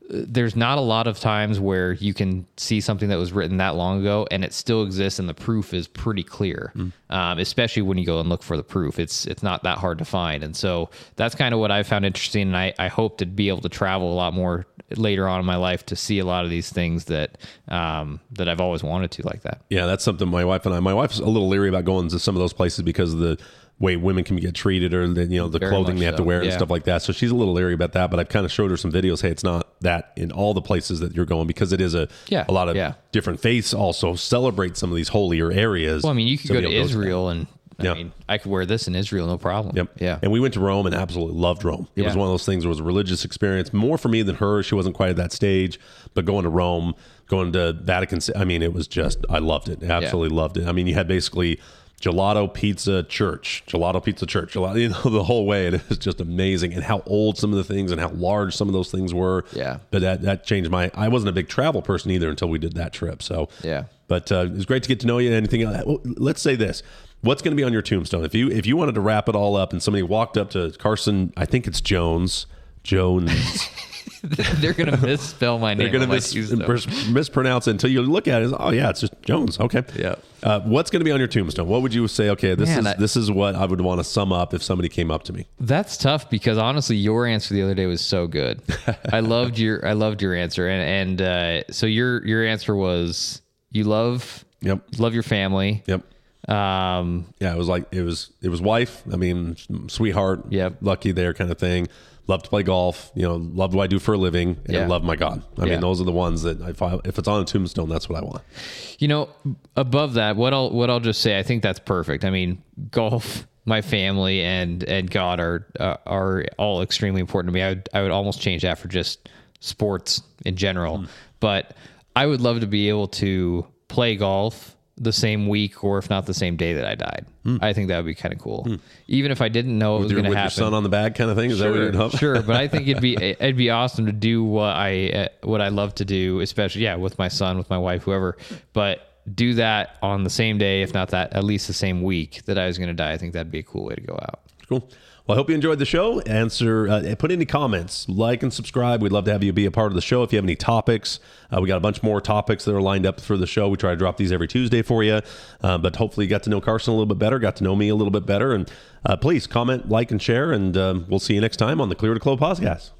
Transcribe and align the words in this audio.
there's 0.09 0.55
not 0.55 0.77
a 0.77 0.81
lot 0.81 1.07
of 1.07 1.19
times 1.19 1.59
where 1.59 1.93
you 1.93 2.13
can 2.13 2.47
see 2.55 2.79
something 2.79 3.09
that 3.09 3.17
was 3.17 3.33
written 3.33 3.57
that 3.57 3.75
long 3.75 3.99
ago 3.99 4.27
and 4.31 4.43
it 4.43 4.53
still 4.53 4.83
exists 4.83 5.19
and 5.19 5.27
the 5.27 5.33
proof 5.33 5.73
is 5.73 5.87
pretty 5.87 6.23
clear. 6.23 6.71
Um, 7.09 7.39
especially 7.39 7.81
when 7.81 7.97
you 7.97 8.05
go 8.05 8.19
and 8.19 8.29
look 8.29 8.43
for 8.43 8.57
the 8.57 8.63
proof 8.63 8.99
it's 8.99 9.25
it's 9.25 9.43
not 9.43 9.63
that 9.63 9.77
hard 9.77 9.97
to 9.99 10.05
find. 10.05 10.43
And 10.43 10.55
so 10.55 10.89
that's 11.15 11.35
kind 11.35 11.53
of 11.53 11.59
what 11.59 11.71
i 11.71 11.83
found 11.83 12.05
interesting 12.05 12.43
and 12.43 12.57
I, 12.57 12.73
I 12.79 12.87
hope 12.87 13.17
to 13.19 13.25
be 13.25 13.49
able 13.49 13.61
to 13.61 13.69
travel 13.69 14.11
a 14.11 14.15
lot 14.15 14.33
more 14.33 14.65
later 14.95 15.27
on 15.27 15.39
in 15.39 15.45
my 15.45 15.57
life 15.57 15.85
to 15.87 15.95
see 15.95 16.19
a 16.19 16.25
lot 16.25 16.45
of 16.45 16.49
these 16.49 16.69
things 16.69 17.05
that 17.05 17.37
um, 17.67 18.21
that 18.31 18.47
i've 18.47 18.61
always 18.61 18.83
wanted 18.83 19.11
to 19.11 19.25
like 19.25 19.41
that. 19.41 19.61
Yeah, 19.69 19.85
that's 19.85 20.03
something 20.03 20.27
my 20.29 20.45
wife 20.45 20.65
and 20.65 20.73
I. 20.73 20.79
My 20.79 20.93
wife's 20.93 21.19
a 21.19 21.25
little 21.25 21.47
leery 21.49 21.69
about 21.69 21.85
going 21.85 22.07
to 22.09 22.19
some 22.19 22.35
of 22.35 22.39
those 22.39 22.53
places 22.53 22.83
because 22.83 23.13
of 23.13 23.19
the 23.19 23.37
way 23.79 23.95
women 23.95 24.23
can 24.23 24.37
get 24.37 24.55
treated, 24.55 24.93
or 24.93 25.07
the 25.07 25.25
you 25.25 25.37
know 25.39 25.47
the 25.47 25.59
Very 25.59 25.71
clothing 25.71 25.97
they 25.99 26.05
have 26.05 26.15
to 26.15 26.21
so, 26.23 26.25
wear 26.25 26.39
and 26.39 26.47
yeah. 26.49 26.55
stuff 26.57 26.69
like 26.71 26.85
that. 26.85 27.01
So 27.03 27.13
she's 27.13 27.29
a 27.31 27.35
little 27.35 27.53
leery 27.53 27.73
about 27.73 27.91
that. 27.93 28.09
But 28.09 28.19
I've 28.19 28.29
kind 28.29 28.45
of 28.45 28.51
showed 28.51 28.71
her 28.71 28.77
some 28.77 28.91
videos. 28.91 29.21
Hey, 29.21 29.29
it's 29.29 29.43
not 29.43 29.79
that 29.81 30.13
in 30.15 30.31
all 30.31 30.53
the 30.55 30.61
places 30.61 30.99
that 31.01 31.13
you're 31.13 31.25
going 31.25 31.45
because 31.47 31.71
it 31.73 31.81
is 31.81 31.93
a 31.93 32.07
Yeah, 32.27 32.45
a 32.49 32.51
lot 32.51 32.69
of 32.69 32.75
yeah. 32.75 32.93
different 33.11 33.39
faiths 33.39 33.73
also 33.73 34.15
celebrate 34.15 34.77
some 34.77 34.89
of 34.89 34.95
these 34.95 35.09
holier 35.09 35.51
areas. 35.51 36.01
well 36.03 36.11
i 36.11 36.15
mean 36.15 36.27
you 36.27 36.37
could 36.37 36.47
So 36.47 36.53
go 36.55 36.61
to 36.61 36.71
israel 36.71 37.29
and 37.29 37.45
i 37.79 37.83
Yeah. 37.83 37.93
mean 37.93 38.11
i 38.27 38.39
could 38.39 38.51
wear 38.51 38.65
this 38.65 38.87
in 38.87 38.95
israel 38.95 39.27
no 39.27 39.37
problem 39.37 39.75
Yep. 39.75 39.89
yeah 40.01 40.17
And 40.23 40.31
we 40.31 40.39
went 40.39 40.55
to 40.55 40.59
Rome 40.59 40.87
and 40.87 40.95
absolutely 40.95 41.39
loved 41.39 41.63
Rome. 41.63 41.87
It 41.95 42.01
was 42.01 42.15
one 42.15 42.27
of 42.27 42.33
those 42.33 42.45
things. 42.45 42.65
It 42.65 42.67
was 42.67 42.79
a 42.79 42.83
religious 42.83 43.23
experience 43.23 43.71
more 43.71 43.99
for 43.99 44.09
me 44.09 44.23
than 44.23 44.37
her. 44.37 44.63
She 44.63 44.73
wasn't 44.73 44.95
quite 44.95 45.11
at 45.11 45.15
that 45.17 45.31
stage, 45.31 45.79
but 46.15 46.25
going 46.25 46.43
to 46.43 46.49
Rome, 46.49 46.95
going 47.27 47.51
to 47.51 47.73
Vatican, 47.73 48.19
I 48.35 48.43
mean, 48.45 48.63
it 48.63 48.73
was 48.73 48.87
just 48.87 49.19
I 49.29 49.37
loved 49.37 49.69
it. 49.69 49.83
Absolutely 49.83 50.35
loved 50.35 50.57
it. 50.57 50.67
I 50.67 50.71
mean, 50.71 50.87
you 50.87 50.95
had 50.95 51.07
basically 51.07 51.59
gelato 52.01 52.51
pizza 52.53 53.03
church, 53.03 53.63
gelato 53.67 54.03
pizza 54.03 54.25
church, 54.25 54.53
gelato, 54.53 54.79
you 54.79 54.89
know, 54.89 55.01
the 55.10 55.23
whole 55.23 55.45
way. 55.45 55.65
And 55.67 55.75
it 55.75 55.89
was 55.89 55.97
just 55.97 56.21
amazing. 56.21 56.73
And 56.73 56.83
how 56.83 57.01
old 57.05 57.38
some 57.38 57.51
of 57.51 57.57
the 57.57 57.63
things 57.63 57.91
and 57.91 57.99
how 57.99 58.10
large 58.10 58.55
some 58.55 58.67
of 58.67 58.73
those 58.73 58.91
things 58.91 59.13
were. 59.13 59.45
Yeah. 59.53 59.79
But 59.91 60.01
that 60.01 60.21
that 60.21 60.45
changed 60.45 60.69
my. 60.69 60.91
I 60.93 61.07
wasn't 61.07 61.29
a 61.29 61.33
big 61.33 61.47
travel 61.47 61.81
person 61.81 62.12
either 62.12 62.29
until 62.29 62.49
we 62.49 62.60
did 62.60 62.73
that 62.75 62.93
trip. 62.93 63.23
So 63.23 63.49
Yeah. 63.63 63.86
but 64.07 64.31
uh, 64.31 64.45
it 64.45 64.53
was 64.53 64.65
great 64.65 64.83
to 64.83 64.89
get 64.89 64.99
to 65.01 65.07
know 65.07 65.17
you. 65.17 65.31
Anything? 65.33 65.63
else? 65.63 65.99
Let's 66.05 66.41
say 66.41 66.55
this: 66.55 66.83
What's 67.21 67.41
going 67.41 67.51
to 67.51 67.60
be 67.60 67.63
on 67.63 67.73
your 67.73 67.81
tombstone? 67.81 68.23
If 68.25 68.36
you 68.36 68.49
if 68.51 68.65
you 68.67 68.77
wanted 68.77 68.95
to 68.95 69.01
wrap 69.01 69.27
it 69.27 69.36
all 69.36 69.55
up, 69.55 69.71
and 69.73 69.81
somebody 69.81 70.03
walked 70.03 70.38
up 70.38 70.51
to 70.51 70.71
Carson, 70.77 71.33
I 71.36 71.45
think 71.45 71.65
it's 71.67 71.81
Jones. 71.81 72.45
Jones. 72.83 73.31
they're 74.60 74.73
gonna 74.73 74.97
misspell 74.97 75.60
my 75.60 75.73
name 75.73 75.77
They're 75.80 75.88
going 75.99 76.10
on 76.10 76.19
to 76.19 76.67
mis- 76.67 77.08
mispronounce 77.10 77.67
it 77.67 77.71
until 77.71 77.89
you 77.89 78.01
look 78.01 78.27
at 78.27 78.41
it. 78.41 78.53
Oh 78.58 78.71
yeah, 78.71 78.89
it's 78.89 79.01
just 79.01 79.13
Jones. 79.23 79.60
Okay. 79.60 79.84
Yeah. 79.95 80.15
Uh, 80.44 80.60
what's 80.62 80.91
going 80.91 81.00
to 81.00 81.04
be 81.04 81.12
on 81.12 81.17
your 81.19 81.27
tombstone? 81.27 81.67
What 81.67 81.81
would 81.81 81.94
you 81.94 82.08
say? 82.08 82.29
Okay, 82.29 82.54
this 82.54 82.69
Man, 82.69 82.79
is 82.79 82.85
I- 82.87 82.94
this 82.96 83.15
is 83.17 83.31
what 83.31 83.56
I 83.56 83.65
would 83.65 83.81
want 83.81 84.00
to 84.00 84.04
sum 84.04 84.31
up 84.31 84.54
if 84.54 84.62
somebody 84.62 84.87
came 84.89 85.10
up 85.12 85.23
to 85.23 85.33
me. 85.33 85.48
That's 85.60 85.98
tough 85.98 86.29
because 86.29 86.58
honestly, 86.58 86.96
your 86.96 87.25
answer 87.25 87.54
the 87.54 87.62
other 87.63 87.73
day 87.75 87.85
was 87.87 88.02
so 88.02 88.27
good. 88.27 88.62
I 89.12 89.19
loved 89.21 89.58
your 89.58 89.85
I 89.85 89.94
loved 89.94 90.21
your 90.21 90.33
answer, 90.35 90.67
and 90.67 91.19
and 91.19 91.21
uh, 91.21 91.71
so 91.71 91.85
your 91.87 92.25
your 92.25 92.46
answer 92.46 92.75
was 92.75 93.41
you 93.71 93.83
love 93.83 94.46
Yep. 94.62 94.81
love 95.00 95.13
your 95.13 95.23
family. 95.23 95.83
Yep. 95.85 96.02
Um, 96.50 97.25
Yeah, 97.39 97.54
it 97.54 97.58
was 97.58 97.67
like 97.67 97.85
it 97.91 98.02
was 98.02 98.31
it 98.41 98.50
was 98.50 98.62
wife. 98.62 99.04
I 99.12 99.15
mean, 99.17 99.58
sweetheart. 99.87 100.46
Yeah, 100.50 100.69
lucky 100.81 101.12
there 101.12 101.33
kind 101.33 101.52
of 101.52 101.58
thing. 101.58 101.87
Love 102.28 102.44
to 102.44 102.50
play 102.50 102.62
golf. 102.63 103.12
You 103.15 103.23
know, 103.23 103.36
love 103.36 103.73
what 103.73 103.84
I 103.84 103.88
do 103.88 104.00
for 104.00 104.13
a 104.13 104.17
living, 104.17 104.58
and 104.65 104.73
Yeah. 104.75 104.88
love 104.88 105.04
my 105.04 105.15
God. 105.15 105.42
I 105.58 105.65
Yeah. 105.65 105.71
mean, 105.73 105.80
those 105.82 106.02
are 106.02 106.04
the 106.04 106.12
ones 106.12 106.44
that 106.44 106.60
if 106.62 106.82
I, 106.82 107.00
if 107.06 107.17
it's 107.17 107.28
on 107.28 107.42
a 107.42 107.46
tombstone, 107.46 107.90
that's 107.90 108.10
what 108.10 108.21
I 108.21 108.25
want. 108.25 108.42
you 109.00 109.08
know, 109.08 109.30
above 109.75 110.13
that, 110.15 110.36
what 110.36 110.54
I'll 110.54 110.69
what 110.71 110.90
I'll 110.90 111.00
just 111.00 111.21
say, 111.21 111.38
I 111.40 111.44
think 111.44 111.63
that's 111.63 111.80
perfect. 111.80 112.25
I 112.25 112.30
mean, 112.30 112.62
golf, 112.92 113.48
my 113.65 113.82
family, 113.82 114.42
and 114.42 114.84
and 114.84 115.10
God 115.12 115.40
are 115.40 115.67
uh, 115.80 115.98
are 116.06 116.46
all 116.58 116.82
extremely 116.82 117.21
important 117.21 117.52
to 117.52 117.54
me. 117.54 117.62
I 117.63 117.69
would 117.69 117.90
I 117.94 118.02
would 118.02 118.12
almost 118.12 118.42
change 118.42 118.62
that 118.63 118.78
for 118.78 118.88
just 118.88 119.30
sports 119.60 120.21
in 120.46 120.56
general. 120.56 121.06
But 121.40 121.75
I 122.15 122.25
would 122.25 122.42
love 122.42 122.60
to 122.62 122.67
be 122.67 122.90
able 122.90 123.08
to 123.10 123.65
play 123.90 124.15
golf 124.15 124.75
the 124.98 125.13
same 125.13 125.48
week 125.48 125.83
or 125.83 125.98
if 125.98 126.10
not 126.10 126.25
the 126.25 126.33
same 126.33 126.56
day 126.56 126.73
that 126.73 126.85
I 126.85 126.95
died. 126.95 127.25
I 127.62 127.71
think 127.71 127.87
that 127.87 127.98
would 127.98 128.06
be 128.06 128.15
kind 128.15 128.33
of 128.33 128.39
cool. 128.39 128.67
Even 129.08 129.31
if 129.31 129.41
I 129.41 129.48
didn't 129.48 129.77
know 129.77 129.98
it 129.98 130.02
was 130.02 130.12
going 130.12 130.25
to 130.25 130.29
your 130.31 130.37
happen. 130.37 130.52
son 130.52 130.73
on 130.73 130.83
the 130.83 130.89
bag 130.89 131.15
kind 131.15 131.29
of 131.29 131.37
thing. 131.37 131.52
Is 131.52 131.60
that 131.60 131.69
what 131.69 131.77
you're 131.77 131.93
Sure, 131.93 132.10
sure, 132.35 132.41
but 132.41 132.58
I 132.58 132.67
think 132.67 132.87
it'd 132.87 133.02
be 133.02 133.15
it'd 133.21 133.56
be 133.56 133.69
awesome 133.69 134.06
to 134.08 134.12
do 134.12 134.43
what 134.43 134.75
I 134.75 135.10
uh, 135.10 135.27
what 135.43 135.62
I 135.62 135.69
love 135.69 135.95
to 135.95 136.06
do, 136.06 136.41
especially 136.41 136.83
yeah, 136.83 136.95
with 136.95 137.17
my 137.17 137.29
son, 137.29 137.58
with 137.58 137.69
my 137.69 137.77
wife, 137.77 138.04
whoever. 138.04 138.37
But 138.73 139.08
do 139.33 139.54
that 139.56 139.98
on 140.02 140.23
the 140.23 140.29
same 140.29 140.58
day, 140.58 140.81
if 140.81 140.93
not 140.93 141.10
that, 141.10 141.33
at 141.33 141.43
least 141.43 141.67
the 141.67 141.73
same 141.73 142.02
week 142.02 142.43
that 142.45 142.58
I 142.58 142.65
was 142.67 142.77
going 142.77 142.89
to 142.89 142.93
die. 142.93 143.12
I 143.12 143.17
think 143.17 143.33
that'd 143.33 143.52
be 143.52 143.60
a 143.60 143.63
cool 143.63 143.85
way 143.85 143.95
to 143.95 144.02
go 144.02 144.13
out. 144.13 144.41
Cool. 144.67 144.89
Well, 145.28 145.36
I 145.36 145.40
hope 145.40 145.50
you 145.50 145.56
enjoyed 145.56 145.80
the 145.80 145.86
show. 145.86 146.21
Answer, 146.21 146.88
uh, 146.88 147.15
put 147.19 147.32
any 147.32 147.44
comments, 147.44 148.08
like 148.08 148.44
and 148.44 148.54
subscribe. 148.54 149.02
We'd 149.02 149.12
love 149.12 149.25
to 149.25 149.34
have 149.34 149.44
you 149.44 149.52
be 149.52 149.65
a 149.65 149.71
part 149.71 149.92
of 149.92 149.96
the 149.96 150.02
show. 150.02 150.23
If 150.23 150.32
you 150.32 150.38
have 150.38 150.46
any 150.46 150.56
topics, 150.56 151.19
uh, 151.54 151.60
we 151.60 151.67
got 151.67 151.75
a 151.75 151.82
bunch 151.82 152.02
more 152.02 152.21
topics 152.21 152.63
that 152.63 152.73
are 152.73 152.82
lined 152.82 153.06
up 153.06 153.19
for 153.19 153.36
the 153.36 153.46
show. 153.46 153.67
We 153.67 153.75
try 153.75 153.90
to 153.90 153.98
drop 153.98 154.15
these 154.15 154.32
every 154.32 154.48
Tuesday 154.48 154.82
for 154.82 155.04
you. 155.04 155.19
Uh, 155.62 155.78
but 155.80 155.98
hopefully, 155.98 156.28
you 156.28 156.30
got 156.30 156.44
to 156.44 156.50
know 156.50 156.62
Carson 156.62 156.94
a 156.94 156.96
little 156.96 157.08
bit 157.08 157.19
better, 157.19 157.40
got 157.40 157.58
to 157.58 157.65
know 157.65 157.75
me 157.75 157.90
a 157.90 157.96
little 157.96 158.12
bit 158.12 158.25
better. 158.25 158.54
And 158.54 158.71
uh, 159.06 159.17
please 159.17 159.48
comment, 159.48 159.90
like, 159.90 160.12
and 160.12 160.21
share. 160.21 160.54
And 160.54 160.78
um, 160.78 161.06
we'll 161.10 161.19
see 161.19 161.34
you 161.34 161.42
next 161.42 161.58
time 161.58 161.82
on 161.82 161.90
the 161.90 161.96
Clear 161.96 162.13
to 162.13 162.21
Close 162.21 162.40
podcast. 162.40 162.92